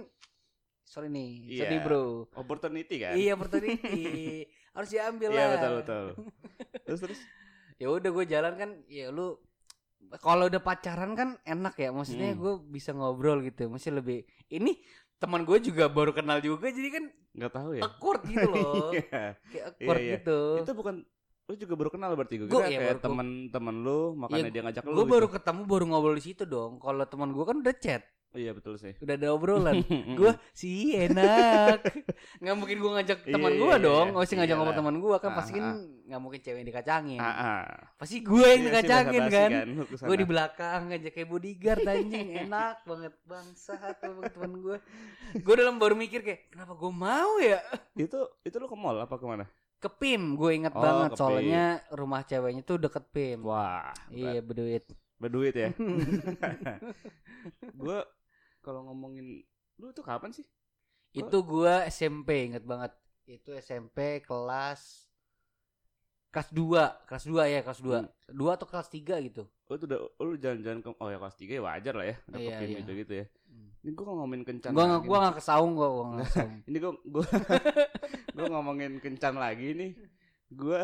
sorry 0.83 1.07
nih 1.07 1.29
Iya. 1.47 1.59
sorry 1.61 1.77
bro. 1.79 2.03
Opportunity 2.31 2.95
kan? 2.99 3.13
Iya 3.13 3.31
opportunity. 3.33 4.45
Harus 4.75 4.89
diambil 4.89 5.29
iya 5.29 5.39
lah. 5.39 5.49
betul 5.51 5.71
betul. 5.77 6.05
Terus 6.83 6.99
terus? 7.01 7.19
Ya 7.75 7.87
udah 7.89 8.07
gue 8.07 8.25
jalan 8.25 8.53
kan, 8.53 8.69
ya 8.85 9.09
lu 9.09 9.35
kalau 10.17 10.45
udah 10.45 10.59
pacaran 10.59 11.11
kan 11.11 11.35
enak 11.41 11.75
ya, 11.75 11.89
maksudnya 11.89 12.31
Hmm. 12.31 12.39
gue 12.39 12.53
bisa 12.69 12.91
ngobrol 12.91 13.41
gitu, 13.41 13.67
masih 13.67 13.91
lebih 13.91 14.23
ini 14.47 14.77
teman 15.17 15.41
gue 15.41 15.57
juga 15.61 15.87
baru 15.87 16.11
kenal 16.11 16.37
juga, 16.39 16.67
jadi 16.67 16.89
kan 16.91 17.03
nggak 17.31 17.51
tahu 17.51 17.69
ya 17.73 17.81
awkward 17.83 18.21
gitu 18.25 18.47
loh, 18.53 18.91
Iya. 18.91 19.23
kayak 19.43 19.65
awkward 19.69 19.99
iya. 19.99 20.13
gitu. 20.15 20.39
itu 20.59 20.71
bukan 20.73 20.95
lu 21.45 21.53
juga 21.55 21.73
baru 21.75 21.89
kenal 21.89 22.11
berarti 22.13 22.35
gue 22.35 22.47
Gua- 22.47 22.63
kira 22.63 22.71
iya, 22.71 22.79
kayak 22.81 23.01
teman-teman 23.01 23.75
lu 23.77 23.99
makanya 24.15 24.41
Iya, 24.41 24.49
dia 24.49 24.61
ngajak 24.63 24.83
lu 24.83 24.91
Gue 24.91 25.03
gitu. 25.03 25.13
baru 25.13 25.27
ketemu, 25.29 25.61
baru 25.63 25.83
ngobrol 25.85 26.15
di 26.15 26.25
situ 26.25 26.43
dong. 26.43 26.71
Kalau 26.79 27.05
teman 27.05 27.29
gue 27.29 27.45
kan 27.45 27.57
udah 27.59 27.75
chat, 27.75 28.01
iya 28.35 28.51
betul 28.51 28.75
sih 28.75 28.93
udah 28.99 29.15
ada 29.15 29.27
obrolan. 29.31 29.79
gue 30.19 30.31
sih 30.51 30.93
enak, 30.93 31.79
nggak 32.43 32.55
mungkin 32.55 32.77
gue 32.77 32.91
ngajak 32.93 33.19
Iya, 33.23 33.33
teman 33.33 33.51
gue 33.53 33.71
iya, 33.71 33.77
dong, 33.81 34.05
iya. 34.05 34.11
nggak 34.11 34.23
usah 34.23 34.35
ngajak 34.37 34.57
Iyalah. 34.57 34.75
teman 34.75 34.95
gue 34.97 35.15
kan, 35.15 35.29
Ah, 35.29 35.35
pasti 35.35 35.51
kan 35.53 35.65
ah. 35.65 35.75
nggak 36.05 36.21
mungkin 36.21 36.39
cewek 36.39 36.57
yang 36.57 36.67
dikacangin, 36.67 37.19
ah, 37.19 37.31
ah. 37.31 37.63
pasti 37.95 38.15
gue 38.19 38.45
yang 38.45 38.63
dikacangin 38.63 39.23
kan. 39.25 39.49
ke 39.49 39.95
sana. 39.95 40.07
gue 40.07 40.15
di 40.15 40.25
belakang 40.25 40.81
aja 40.91 41.09
kayak 41.09 41.27
bodyguard 41.27 41.81
anjing 41.83 42.27
enak 42.37 42.75
banget 42.83 43.13
bangsat 43.23 43.95
temen 43.97 44.23
temen 44.27 44.51
gue 44.57 44.77
gue 45.35 45.55
dalam 45.55 45.75
baru 45.75 45.95
mikir 45.95 46.19
kayak 46.19 46.49
kenapa 46.49 46.73
gue 46.73 46.91
mau 46.91 47.39
ya 47.39 47.59
itu 47.97 48.19
itu 48.41 48.55
lu 48.55 48.67
ke 48.67 48.75
mall 48.75 48.99
apa 48.99 49.15
ke 49.15 49.23
mana 49.23 49.45
ke 49.75 49.89
PIM 49.91 50.33
gue 50.33 50.51
inget 50.55 50.73
Oh, 50.73 50.81
banget 50.81 51.09
soalnya 51.13 51.63
rumah 51.89 52.21
ceweknya 52.21 52.61
tuh 52.61 52.77
deket 52.77 53.05
PIM 53.09 53.41
Wah, 53.41 53.89
iya 54.07 54.39
berduit 54.39 54.85
berduit 55.15 55.55
ya. 55.55 55.69
gue 57.71 57.99
kalau 58.65 58.81
ngomongin 58.83 59.45
lu 59.77 59.93
tuh 59.93 60.01
kapan 60.01 60.33
sih? 60.33 60.41
itu 61.13 61.37
gue 61.39 61.73
SMP 61.87 62.49
inget 62.49 62.65
banget 62.65 62.91
itu 63.25 63.53
SMP 63.55 64.19
kelas 64.19 65.07
kelas 66.27 66.49
2 66.51 67.07
kelas 67.07 67.23
2 67.23 67.47
ya 67.47 67.59
kelas 67.63 67.79
2 67.79 67.95
Hmm. 67.95 68.09
2 68.27 68.51
atau 68.51 68.67
kelas 68.67 68.89
3 68.89 69.23
gitu 69.23 69.45
Oh, 69.65 69.73
itu 69.73 69.89
udah 69.89 69.97
oh, 69.97 70.23
lu 70.23 70.35
jalan-jalan 70.35 70.77
ke 70.77 70.89
oh 70.93 71.07
ya 71.07 71.17
kelas 71.17 71.37
3 71.39 71.57
ya 71.57 71.61
wajar 71.63 71.93
lah 71.95 72.05
ya. 72.05 72.15
Udah 72.27 72.37
Iya, 72.37 72.57
iya. 72.61 72.77
gitu-gitu 72.83 73.13
ya. 73.17 73.25
Ini 73.81 73.91
gue 73.91 74.05
ngomongin 74.05 74.41
kencan 74.43 74.69
nggak 74.69 74.85
lagi 74.85 75.01
gue 75.01 75.09
nih. 75.09 75.21
nggak 75.25 75.35
kesaung 75.39 75.71
nggak 75.73 75.91
kesaung 75.91 76.11
Ini 76.69 76.77
gue 76.77 76.91
gue 77.01 77.25
gue 78.35 78.45
ngomongin 78.45 78.91
kencan 78.99 79.35
lagi 79.39 79.67
nih. 79.73 79.91
Gue 80.51 80.83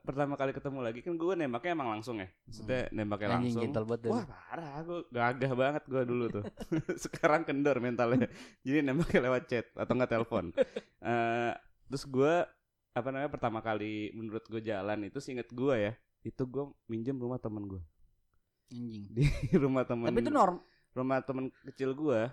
pertama 0.00 0.34
kali 0.34 0.50
ketemu 0.50 0.78
lagi 0.80 1.00
kan 1.00 1.14
gue 1.14 1.32
nembaknya 1.34 1.72
emang 1.72 1.88
langsung 1.90 2.16
ya. 2.16 2.28
Maksudnya 2.44 2.90
nembaknya 2.90 3.26
Hmm. 3.26 3.34
anjing 3.34 3.44
langsung. 3.50 3.62
gentle 3.64 3.84
banget 3.84 4.00
dah 4.00 4.10
Wah 4.10 4.24
parah, 4.24 4.76
gue 4.80 4.98
gagah 5.08 5.52
banget 5.54 5.82
gue 5.84 6.02
dulu 6.04 6.24
tuh. 6.30 6.44
Sekarang 7.04 7.42
kendor 7.42 7.76
mentalnya. 7.78 8.26
Jadi 8.60 8.78
nembaknya 8.80 9.20
lewat 9.22 9.42
chat 9.46 9.66
atau 9.72 9.92
nggak 9.92 10.10
telepon. 10.10 10.44
Eh, 11.00 11.52
terus 11.86 12.04
gue 12.04 12.34
apa 12.90 13.08
namanya 13.08 13.30
pertama 13.30 13.58
kali 13.58 14.10
menurut 14.10 14.42
gue 14.44 14.58
jalan 14.60 14.98
itu 15.04 15.18
seinget 15.18 15.46
gue 15.48 15.74
ya. 15.78 15.92
Itu 16.20 16.42
gue 16.44 16.66
minjem 16.86 17.14
rumah 17.14 17.38
temen 17.38 17.64
gue. 17.64 17.82
anjing 18.68 19.06
Di 19.14 19.24
rumah 19.54 19.82
temen. 19.82 20.04
tapi 20.04 20.20
itu 20.20 20.28
norm 20.28 20.58
rumah 20.90 21.22
temen 21.22 21.48
kecil 21.64 21.92
gue. 21.92 22.26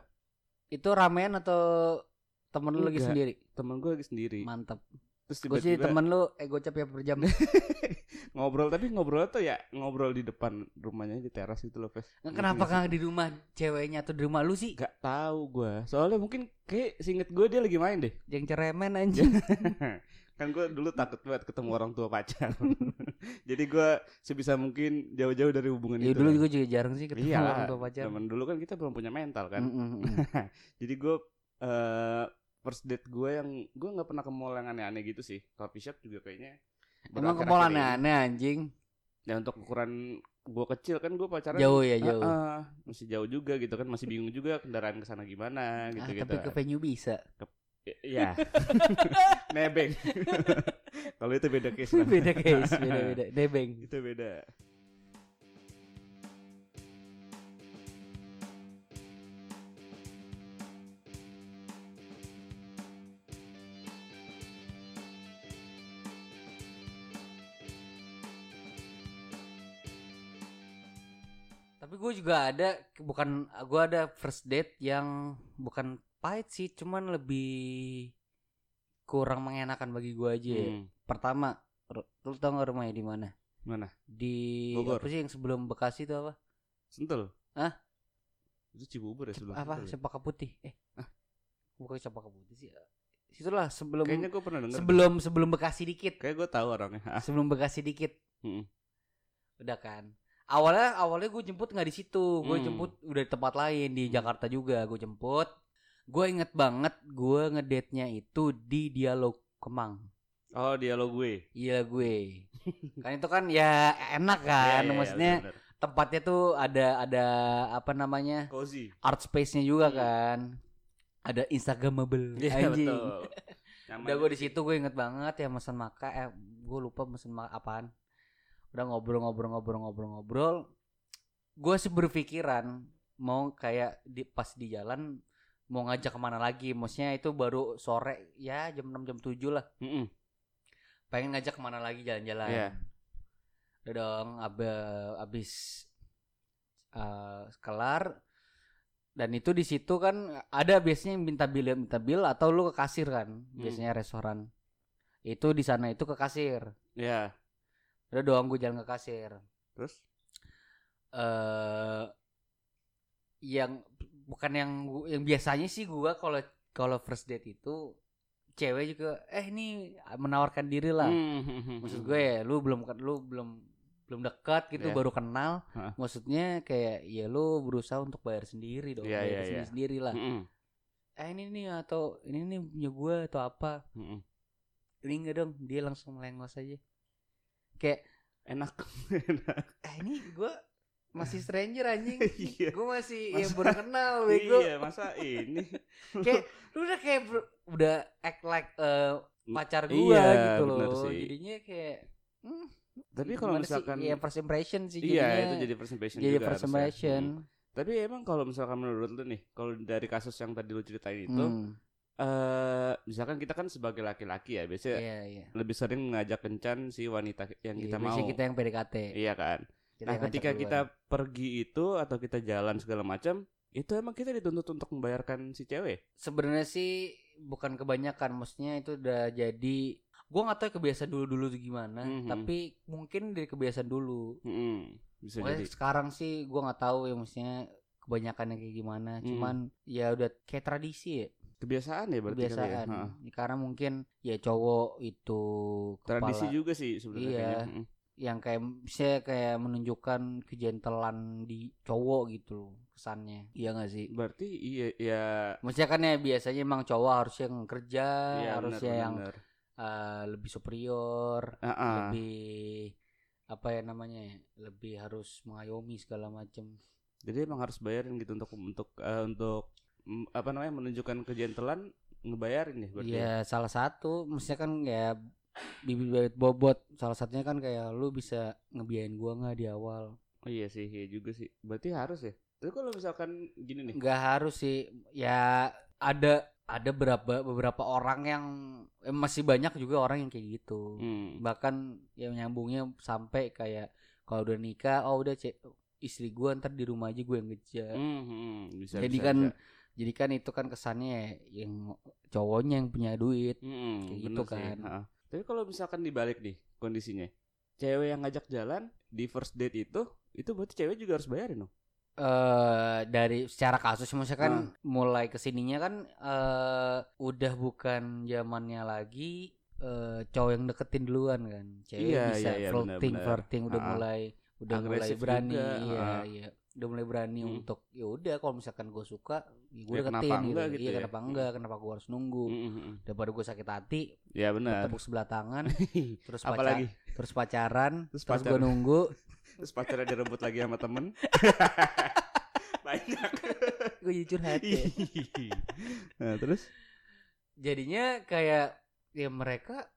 itu 0.68 0.90
ramean 0.90 1.38
atau 1.38 2.02
temen 2.50 2.74
lu 2.74 2.82
lagi 2.82 2.98
sendiri 3.00 3.38
Temen 3.54 3.78
gue 3.78 3.94
lagi 3.94 4.04
sendiri. 4.04 4.42
mantap 4.42 4.82
Terus 5.26 5.40
gue 5.42 5.58
sih 5.58 5.74
tiba-tiba 5.74 5.86
temen 5.90 6.06
lu 6.06 6.22
eh 6.36 6.46
gocap 6.46 6.74
ya 6.74 6.86
per 6.86 7.02
jam 7.02 7.18
ngobrol 8.36 8.68
tapi 8.68 8.92
ngobrol 8.92 9.26
tuh 9.26 9.42
ya 9.42 9.58
ngobrol 9.72 10.12
di 10.12 10.22
depan 10.22 10.62
rumahnya 10.76 11.18
di 11.18 11.32
teras 11.32 11.64
itu 11.64 11.78
loh, 11.78 11.90
Fes. 11.90 12.06
kenapa 12.22 12.68
kagak 12.68 12.92
di 12.92 13.00
rumah 13.00 13.28
ceweknya 13.54 14.04
atau 14.04 14.12
di 14.12 14.22
rumah 14.22 14.44
lu 14.44 14.54
sih 14.54 14.76
Gak 14.76 15.00
tahu 15.00 15.40
gue. 15.50 15.74
Soalnya 15.88 16.20
mungkin 16.20 16.46
kayak 16.64 17.00
seinget 17.00 17.30
gue 17.30 17.46
dia 17.48 17.58
lagi 17.58 17.78
main 17.78 17.98
deh. 18.00 18.14
yang 18.28 18.44
ceremen 18.44 18.92
anjing 18.94 19.32
kan 20.36 20.52
gue 20.52 20.68
dulu 20.68 20.92
takut 20.92 21.16
banget 21.24 21.48
ketemu 21.48 21.70
orang 21.72 21.92
tua 21.96 22.12
pacar 22.12 22.52
jadi 23.50 23.64
gue 23.64 23.90
sebisa 24.20 24.60
mungkin 24.60 25.16
jauh-jauh 25.16 25.56
dari 25.56 25.72
hubungan 25.72 26.04
ya 26.04 26.12
itu 26.12 26.20
dulu 26.20 26.28
lah. 26.28 26.38
gue 26.44 26.50
juga 26.52 26.66
jarang 26.68 26.94
sih 27.00 27.08
ketemu 27.08 27.32
iya 27.32 27.40
orang 27.40 27.72
tua 27.72 27.80
pacar 27.80 28.04
zaman 28.12 28.24
dulu 28.28 28.44
kan 28.44 28.58
kita 28.60 28.76
belum 28.76 28.92
punya 28.92 29.08
mental 29.10 29.48
kan 29.48 29.64
Mm, 29.64 29.72
mm, 29.72 30.00
mm. 30.04 30.46
jadi 30.76 30.94
gue 31.00 31.16
eh 31.64 32.26
first 32.66 32.82
date 32.90 33.06
gue 33.06 33.30
yang 33.30 33.50
gue 33.70 33.90
nggak 33.94 34.10
pernah 34.10 34.24
ke 34.26 34.32
mall 34.34 34.58
yang 34.58 34.74
aneh-aneh 34.74 35.06
gitu 35.06 35.22
sih. 35.22 35.38
Coffee 35.54 35.86
shop 35.86 36.02
juga 36.02 36.26
kayaknya 36.26 36.58
emang 37.14 37.38
ke 37.38 37.46
mall 37.46 37.62
aneh-aneh 37.62 38.14
anjing? 38.26 38.60
Ya 39.30 39.38
untuk 39.38 39.54
ukuran 39.62 40.18
gue 40.46 40.66
kecil 40.78 40.98
kan 41.02 41.14
gue 41.14 41.26
pacaran 41.30 41.62
jauh 41.62 41.82
ya 41.86 41.98
Ah, 41.98 42.06
jauh. 42.10 42.22
Ah, 42.26 42.60
masih 42.86 43.06
jauh 43.06 43.28
juga 43.30 43.54
gitu 43.62 43.74
kan 43.78 43.86
masih 43.86 44.06
bingung 44.10 44.30
juga 44.34 44.62
kendaraan 44.62 44.98
ke 45.02 45.06
sana 45.06 45.26
gimana 45.26 45.94
gitu 45.94 46.10
ah, 46.10 46.14
gitu 46.18 46.22
tapi 46.26 46.36
ke 46.42 46.50
venue 46.54 46.82
bisa? 46.82 47.22
Ya 48.02 48.34
nebeng. 49.56 49.94
Kalau 51.22 51.34
itu 51.38 51.48
beda 51.54 51.70
case 51.70 51.94
lah. 51.94 52.08
beda 52.10 52.34
case 52.34 52.72
beda 52.82 53.02
beda 53.14 53.26
nebeng. 53.38 53.70
Itu 53.86 53.98
beda 54.02 54.42
tapi 71.86 71.96
gue 71.96 72.12
juga 72.18 72.50
ada 72.50 72.74
bukan 72.98 73.46
gue 73.46 73.82
ada 73.84 74.10
first 74.10 74.42
date 74.44 74.74
yang 74.80 75.38
bukan 75.54 76.02
pahit 76.18 76.50
sih 76.50 76.74
cuman 76.74 77.14
lebih 77.14 78.10
kurang 79.06 79.46
mengenakan 79.46 79.94
bagi 79.94 80.18
gue 80.18 80.26
aja 80.26 80.50
ya. 80.52 80.66
Hmm. 80.74 80.90
pertama 81.06 81.54
lu 82.26 82.34
tau 82.36 82.58
gak 82.58 82.74
rumahnya 82.74 82.90
di 82.92 83.06
mana 83.06 83.30
Mana? 83.62 83.86
di 84.02 84.74
Bogor. 84.74 84.98
apa 84.98 85.06
sih 85.06 85.22
yang 85.22 85.30
sebelum 85.30 85.70
Bekasi 85.70 86.10
itu 86.10 86.14
apa 86.14 86.34
Sentul. 86.90 87.30
Hah? 87.54 87.74
Itu 88.74 88.86
Cibubur 88.88 89.30
ya 89.30 89.38
sebelum 89.38 89.54
apa 89.54 89.78
Sentul 89.78 89.86
ya? 89.86 89.90
Cempaka 89.94 90.18
Putih 90.18 90.50
eh 90.66 90.74
bukan 91.78 92.02
Cempaka 92.02 92.34
Putih 92.34 92.58
sih 92.58 92.70
situlah 93.30 93.70
sebelum 93.70 94.10
Kayaknya 94.10 94.34
gue 94.34 94.42
pernah 94.42 94.60
denger. 94.66 94.78
sebelum 94.82 95.12
sebelum 95.22 95.50
Bekasi 95.54 95.86
dikit 95.86 96.18
Kayak 96.18 96.34
gue 96.34 96.48
tahu 96.50 96.68
orangnya. 96.68 97.06
Ah, 97.06 97.22
sebelum 97.22 97.46
Bekasi 97.46 97.86
dikit 97.86 98.18
Mm. 98.42 98.66
udah 99.62 99.78
kan 99.78 100.10
awalnya 100.48 100.94
awalnya 100.96 101.28
gue 101.28 101.44
jemput 101.44 101.70
nggak 101.70 101.86
di 101.86 101.96
situ 101.96 102.26
gue 102.42 102.56
Hmm. 102.56 102.66
jemput 102.66 102.92
udah 103.02 103.22
di 103.22 103.30
tempat 103.30 103.54
lain 103.54 103.90
di 103.92 104.08
Jakarta 104.08 104.46
juga 104.46 104.84
gue 104.84 104.98
jemput 104.98 105.50
gue 106.06 106.26
inget 106.28 106.52
banget 106.52 106.94
gue 107.04 107.42
ngedate 107.52 107.90
nya 107.92 108.06
itu 108.06 108.54
di 108.54 108.90
dialog 108.90 109.34
Kemang 109.58 109.98
Oh 110.54 110.74
dialog 110.74 111.12
gue. 111.14 111.50
iya 111.52 111.82
gue 111.82 112.46
kan 113.04 113.12
itu 113.12 113.28
kan 113.28 113.44
ya 113.48 113.92
enak 114.14 114.40
kan 114.42 114.56
Iya, 114.56 114.78
iya, 114.78 114.86
iya, 114.86 114.94
maksudnya 114.94 115.34
bener-bener. 115.40 115.62
tempatnya 115.78 116.20
tuh 116.22 116.44
ada 116.56 116.88
ada 117.00 117.26
apa 117.74 117.92
namanya 117.92 118.48
Cozy. 118.48 118.94
art 119.00 119.20
space 119.20 119.58
nya 119.58 119.64
juga 119.64 119.88
Hmm. 119.88 119.98
kan 119.98 120.40
ada 121.24 121.44
instagramable 121.50 122.38
Iya 122.38 122.70
anjing 122.70 122.86
betul. 122.88 123.26
Udah 124.02 124.16
gue 124.16 124.30
di 124.30 124.40
situ 124.40 124.58
gue 124.58 124.76
inget 124.76 124.94
banget 124.94 125.36
ya 125.36 125.48
mesen 125.48 125.76
makan 125.76 126.10
eh 126.12 126.28
gue 126.62 126.80
lupa 126.80 127.04
mesen 127.04 127.30
ma 127.30 127.46
apaan 127.48 127.90
udah 128.76 128.86
ngobrol-ngobrol-ngobrol-ngobrol-ngobrol 128.86 130.68
gue 131.56 131.76
sih 131.80 131.88
berpikiran 131.90 132.84
mau 133.18 133.56
kayak 133.56 134.04
di 134.04 134.28
pas 134.28 134.52
di 134.54 134.68
jalan 134.70 135.16
mau 135.66 135.88
ngajak 135.88 136.12
ke 136.12 136.20
mana 136.20 136.36
lagi 136.38 136.76
maksudnya 136.76 137.16
itu 137.16 137.32
baru 137.32 137.80
sore 137.80 138.36
ya 138.36 138.70
jam 138.70 138.92
6 138.92 139.08
jam 139.08 139.18
7 139.18 139.56
lah 139.56 139.66
Mm-mm. 139.80 140.06
pengen 141.08 141.32
ngajak 141.34 141.56
ke 141.56 141.62
mana 141.64 141.80
lagi 141.80 142.04
jalan-jalan 142.04 142.50
Iya. 142.52 142.68
udah 143.82 143.94
dong 143.96 144.30
ab- 144.44 145.18
abis 145.24 145.52
eh, 146.92 147.44
kelar 147.60 148.20
dan 149.16 149.32
itu 149.32 149.56
di 149.56 149.64
situ 149.64 149.96
kan 149.96 150.44
ada 150.52 150.76
biasanya 150.84 151.16
yang 151.16 151.24
minta 151.24 151.48
bil 151.48 151.72
minta 151.72 151.98
bil 151.98 152.22
atau 152.28 152.52
lu 152.52 152.68
ke 152.70 152.74
kasir 152.76 153.08
kan 153.08 153.32
Hmm. 153.32 153.56
biasanya 153.56 153.96
restoran 153.96 154.52
itu 155.24 155.56
di 155.56 155.64
sana 155.64 155.88
itu 155.88 156.04
ke 156.04 156.14
kasir 156.14 156.62
Iya. 156.94 157.32
Udah 158.16 158.24
dong 158.24 158.48
gue 158.48 158.60
jalan 158.64 158.80
ke 158.82 158.88
kasir 158.88 159.32
Terus? 159.76 160.00
eh 161.12 162.04
yang 163.46 163.84
bukan 164.26 164.52
yang 164.56 164.72
yang 165.06 165.24
biasanya 165.24 165.68
sih 165.70 165.86
gua 165.86 166.18
kalau 166.18 166.42
kalau 166.74 166.98
first 166.98 167.30
date 167.30 167.46
itu 167.46 167.94
cewek 168.56 168.96
juga 168.96 169.22
eh 169.30 169.52
ini 169.52 169.94
menawarkan 170.16 170.66
diri 170.66 170.90
lah 170.96 171.12
Hmm. 171.12 171.84
maksud 171.84 172.02
gue 172.02 172.16
ya 172.20 172.38
lu 172.42 172.64
belum 172.64 172.88
lu 172.98 173.20
belum 173.22 173.50
belum 174.06 174.22
dekat 174.22 174.70
gitu 174.72 174.90
Iya. 174.90 174.96
baru 174.96 175.12
kenal 175.12 175.66
Hah. 175.76 175.92
maksudnya 176.00 176.62
kayak 176.64 177.04
ya 177.06 177.26
lu 177.28 177.60
berusaha 177.62 178.00
untuk 178.00 178.22
bayar 178.24 178.46
sendiri 178.48 178.96
dong 178.96 179.06
Iya, 179.06 179.20
bayar 179.22 179.30
iya, 179.30 179.44
sendiri 179.44 179.60
iya. 179.60 179.70
sendiri 179.70 179.98
lah 180.00 180.14
Mm-mm. 180.16 180.42
eh 181.16 181.28
ini 181.32 181.44
nih 181.52 181.66
atau 181.84 182.02
ini 182.24 182.40
nih 182.48 182.60
punya 182.64 182.90
gue 182.92 183.16
atau 183.30 183.42
apa 183.44 183.72
Mm-mm. 183.94 184.20
ini 185.06 185.14
enggak 185.22 185.36
dong 185.38 185.52
dia 185.60 185.82
langsung 185.86 186.18
melengos 186.18 186.56
aja 186.56 186.78
kayak 187.78 188.00
Enak. 188.48 188.74
eh 189.82 189.96
ini 190.00 190.22
gue 190.32 190.52
masih 191.12 191.40
stranger 191.40 191.86
anjing 191.88 192.20
Iya. 192.52 192.70
gue 192.70 192.86
masih 192.86 193.22
Masa- 193.28 193.40
yang 193.40 193.52
baru 193.54 193.74
kenal 193.76 194.14
bego 194.26 194.58
Iya, 194.60 194.76
masa 194.78 195.06
ini? 195.16 195.66
kayak 196.26 196.44
lu 196.72 196.84
udah 196.84 197.00
kayak 197.00 197.22
ber- 197.26 197.50
udah 197.68 197.96
act 198.20 198.42
like 198.44 198.70
eh, 198.76 199.14
pacar 199.48 199.84
gua 199.86 199.96
Iya, 200.14 200.26
gitu 200.36 200.64
loh 200.68 200.94
sih. 201.02 201.18
jadinya 201.20 201.56
kayak 201.60 201.98
hmm, 202.42 202.68
Tapi 203.12 203.32
kalau 203.34 203.52
gimana 203.52 203.60
sih? 203.60 203.72
misalkan 203.72 203.98
ya 204.00 204.16
first 204.16 204.38
impression 204.38 204.82
sih 204.86 205.02
Iya, 205.02 205.24
jadinya. 205.26 205.42
itu 205.42 205.56
jadi 205.62 205.74
first 205.76 205.94
impression 205.94 206.20
jadi 206.20 206.34
juga 206.34 206.46
first 206.46 206.66
impression 206.66 207.24
Mm. 207.36 207.44
Tapi 207.74 207.92
emang 208.00 208.24
kalau 208.24 208.44
misalkan 208.44 208.78
menurut 208.78 209.12
lu 209.12 209.24
nih, 209.26 209.44
kalau 209.52 209.76
dari 209.76 210.06
kasus 210.06 210.32
yang 210.34 210.52
tadi 210.52 210.72
lu 210.72 210.80
ceritain 210.80 211.20
itu, 211.22 211.36
Hmm, 211.36 211.76
eh 212.16 212.94
misalkan 213.04 213.36
kita 213.36 213.52
kan 213.52 213.68
sebagai 213.68 214.00
laki-laki 214.00 214.56
ya, 214.56 214.64
biasanya 214.64 214.98
iya 214.98 215.18
iya 215.26 215.46
lebih 215.52 215.72
sering 215.72 216.00
mengajak 216.02 216.40
kencan 216.40 216.88
si 216.88 217.06
wanita 217.06 217.44
yang 217.60 217.76
Iya, 217.76 217.84
kita 217.86 217.98
mau. 218.00 218.16
kita 218.18 218.42
yang 218.42 218.54
PDKT 218.54 218.96
Iya 219.14 219.34
kan. 219.34 219.60
Kita 219.96 220.08
nah, 220.08 220.20
ketika 220.22 220.50
ngajak 220.50 220.62
kita 220.62 220.80
pergi 221.06 221.50
itu 221.62 221.86
atau 221.96 222.16
kita 222.16 222.40
jalan 222.40 222.76
segala 222.78 223.00
macam, 223.02 223.44
itu 223.70 223.92
emang 223.92 224.12
kita 224.12 224.32
dituntut 224.32 224.68
untuk 224.70 224.88
membayarkan 224.90 225.52
si 225.52 225.64
cewek. 225.64 226.04
sebenarnya 226.16 226.64
sih 226.64 227.12
bukan 227.38 227.76
kebanyakan 227.76 228.32
maksudnya 228.34 228.80
itu 228.80 228.96
udah 228.96 229.28
jadi 229.30 229.78
gua 230.26 230.42
nggak 230.46 230.60
tahu 230.62 230.72
kebiasaan 230.74 231.12
dulu 231.12 231.26
dulu 231.28 231.46
tuh 231.50 231.60
gimana 231.60 232.02
Mhm. 232.02 232.28
tapi 232.28 232.58
mungkin 232.86 233.36
dari 233.36 233.44
kebiasaan 233.46 233.86
dulu 233.86 234.40
Mm-mm, 234.42 234.96
bisa 235.20 235.44
Pokoknya 235.44 235.60
jadi. 235.60 235.68
sekarang 235.70 236.08
sih 236.10 236.48
gua 236.48 236.62
nggak 236.66 236.80
tahu 236.82 237.00
ya 237.06 237.14
maksudnya 237.14 237.68
kebanyakan 238.00 238.46
yang 238.52 238.60
kayak 238.62 238.76
gimana 238.76 239.12
Hmm. 239.20 239.28
cuman 239.28 239.56
ya 239.84 240.06
udah 240.12 240.30
kayak 240.46 240.64
tradisi 240.64 241.12
ya 241.20 241.28
kebiasaan 241.66 242.08
ya 242.14 242.20
berarti 242.22 242.42
kebiasaan 242.46 242.70
kali 242.70 243.28
ya? 243.28 243.32
karena 243.34 243.56
mungkin 243.58 243.94
ya 244.22 244.36
cowok 244.38 244.90
itu 245.02 245.42
tradisi 246.06 246.46
kepala, 246.46 246.56
juga 246.56 246.72
sih 246.78 246.94
sebenarnya 247.02 247.30
iya 247.30 247.50
kayaknya. 247.50 247.84
yang 248.16 248.38
kayak 248.40 248.62
saya 248.88 249.16
kayak 249.26 249.56
menunjukkan 249.60 250.22
kejentelan 250.48 251.44
di 251.44 251.74
cowok 251.84 252.24
gitu 252.32 252.72
kesannya 252.96 253.52
iya 253.52 253.76
gak 253.76 253.92
sih 253.92 254.08
berarti 254.16 254.48
iya 254.48 254.88
ya 254.96 255.24
maksudnya 255.60 255.90
kan 255.92 256.00
ya 256.00 256.16
biasanya 256.16 256.62
emang 256.64 256.82
cowok 256.88 257.14
harus 257.20 257.36
yang 257.44 257.56
kerja 257.68 258.08
iya, 258.40 258.52
harusnya 258.56 258.94
bener, 258.96 259.04
yang 259.04 259.14
bener. 259.20 259.36
uh, 259.76 260.24
lebih 260.32 260.50
superior 260.54 261.44
Uh-uh. 261.60 261.96
lebih 262.08 262.96
apa 263.46 263.68
ya 263.78 263.82
namanya 263.86 264.22
ya 264.26 264.38
lebih 264.64 264.94
harus 264.98 265.44
mengayomi 265.46 266.00
segala 266.02 266.32
macam 266.32 266.66
jadi 267.22 267.46
emang 267.46 267.62
harus 267.62 267.78
bayarin 267.82 268.18
gitu 268.18 268.34
untuk 268.38 268.50
untuk 268.54 268.90
eh, 269.02 269.24
untuk 269.26 269.74
apa 270.32 270.50
namanya 270.54 270.74
menunjukkan 270.78 271.26
kejentelan 271.26 271.90
ngebayarin 272.26 272.86
ya 272.86 272.90
berarti 272.94 273.12
ya? 273.12 273.18
Iya 273.18 273.34
salah 273.46 273.72
satu 273.72 274.26
maksudnya 274.26 274.58
kan 274.58 274.72
kayak 274.86 275.14
bibit 275.86 276.08
bibit 276.12 276.36
bobot 276.36 276.80
salah 277.00 277.16
satunya 277.16 277.46
kan 277.46 277.58
kayak 277.62 277.94
lu 277.96 278.12
bisa 278.12 278.58
ngebiayain 278.74 279.16
gua 279.18 279.34
nggak 279.38 279.58
di 279.58 279.66
awal? 279.70 280.18
Oh 280.46 280.50
iya 280.50 280.70
sih 280.70 280.86
iya 280.90 281.06
juga 281.10 281.34
sih. 281.34 281.50
Berarti 281.62 281.90
harus 281.94 282.20
ya? 282.22 282.34
Tapi 282.62 282.72
kalau 282.74 282.92
misalkan 282.94 283.50
gini 283.58 283.82
nih. 283.92 283.96
Nggak 283.98 284.20
harus 284.22 284.56
sih. 284.62 284.90
Ya 285.14 285.70
ada 285.98 286.46
ada 286.66 286.90
beberapa 286.90 287.46
beberapa 287.46 287.84
orang 287.86 288.20
yang 288.26 288.46
eh, 289.06 289.14
masih 289.14 289.46
banyak 289.46 289.78
juga 289.78 290.02
orang 290.02 290.26
yang 290.26 290.32
kayak 290.34 290.62
gitu. 290.62 290.98
Hmm. 290.98 291.38
bahkan 291.42 292.02
yang 292.18 292.34
nyambungnya 292.34 292.90
sampai 292.98 293.54
kayak 293.54 293.94
kalau 294.26 294.42
udah 294.42 294.58
nikah 294.58 295.06
oh 295.06 295.22
udah 295.22 295.38
cek 295.38 295.62
istri 296.02 296.34
gua 296.34 296.58
ntar 296.58 296.74
di 296.74 296.86
rumah 296.86 297.14
aja 297.14 297.22
gue 297.22 297.38
yang 297.38 297.50
ngejar. 297.50 297.96
Hmm, 297.96 298.22
hmm, 298.26 298.58
bisa, 298.82 298.96
jadi 299.02 299.18
bisa, 299.18 299.26
kan 299.26 299.38
bisa. 299.50 299.56
Jadi 299.96 300.12
kan 300.12 300.30
itu 300.32 300.50
kan 300.52 300.68
kesannya 300.68 301.40
yang 301.52 301.96
cowoknya 302.30 302.76
yang 302.84 302.90
punya 302.92 303.12
duit 303.16 303.58
Hmm, 303.64 304.06
kayak 304.06 304.20
bener 304.24 304.30
gitu 304.32 304.42
sih, 304.48 304.48
kan. 304.54 304.78
ha-ha. 304.84 305.02
Tapi 305.32 305.44
kalau 305.44 305.64
misalkan 305.66 306.02
dibalik 306.04 306.38
nih 306.40 306.56
kondisinya, 306.78 307.28
cewek 307.80 308.08
yang 308.12 308.20
ngajak 308.24 308.46
jalan 308.48 308.84
di 309.10 309.26
first 309.28 309.56
date 309.56 309.76
itu, 309.76 310.02
itu 310.36 310.50
berarti 310.52 310.74
cewek 310.76 310.96
juga 311.00 311.18
harus 311.20 311.28
bayarin 311.28 311.66
dong. 311.66 311.74
eh 312.16 313.00
dari 313.12 313.44
secara 313.52 313.76
kasus 313.76 314.08
maksudnya 314.16 314.40
kan 314.40 314.54
Hmm. 314.64 314.72
mulai 314.88 315.28
ke 315.28 315.36
sininya 315.36 315.78
kan 315.84 315.94
eh 316.08 317.00
udah 317.20 317.54
bukan 317.60 318.24
zamannya 318.24 318.82
lagi 318.88 319.52
eh 319.84 320.24
cowok 320.32 320.52
yang 320.56 320.64
deketin 320.72 321.04
duluan 321.04 321.42
kan 321.44 321.66
cewek 321.84 322.08
Iya, 322.08 322.24
bisa 322.32 322.40
iya, 322.40 322.52
iya, 322.56 322.70
flirting 322.72 323.16
benar-benar. 323.20 323.24
flirting 323.28 323.62
udah 323.68 323.82
Ah. 323.84 323.88
mulai 323.92 324.20
udah 324.64 324.78
mulai 324.80 325.10
berani 325.20 325.60
juga, 325.60 325.76
iya 325.84 326.08
iya 326.24 326.48
udah 326.76 326.88
mulai 326.88 327.04
berani 327.04 327.42
Hmm. 327.42 327.56
untuk 327.58 327.88
ya 327.90 328.04
udah 328.04 328.36
kalau 328.36 328.54
misalkan 328.54 328.88
gue 328.88 329.02
suka 329.02 329.44
ya 329.70 329.82
gue 329.82 329.92
Ya, 329.92 330.02
deketin 330.02 330.12
kenapa 330.22 330.36
enggak 330.38 330.66
gitu, 330.66 330.74
gitu 330.74 330.82
iya 330.82 330.90
ya? 330.90 330.98
kenapa 331.00 331.18
enggak 331.22 331.50
kenapa 331.52 331.76
gue 331.78 331.92
harus 331.92 332.08
nunggu 332.08 332.46
Hmm, 332.46 332.60
hmm, 332.62 332.72
hmm. 332.76 332.94
daripada 333.02 333.30
gue 333.32 333.44
sakit 333.46 333.68
hati 333.70 334.02
Ya 334.30 334.50
benar. 334.50 334.80
tepuk 334.84 335.00
sebelah 335.00 335.24
tangan 335.26 335.64
terus 336.28 336.42
pacar 336.42 336.54
Apalagi 336.54 336.86
terus 337.10 337.32
pacaran 337.32 337.94
Terus 338.06 338.22
terus, 338.22 338.24
gue 338.24 338.36
pacaran. 338.46 338.60
nunggu 338.62 339.02
terus 339.56 339.72
pacarnya 339.72 340.06
direbut 340.06 340.42
lagi 340.42 340.58
sama 340.60 340.76
temen. 340.76 341.06
Banyak. 342.86 343.32
gue 344.00 344.14
jujur 344.16 344.38
hati 344.40 344.78
nah, 346.16 346.36
terus 346.36 346.70
jadinya 347.56 348.22
kayak 348.22 348.78
ya 349.10 349.26
mereka 349.28 349.90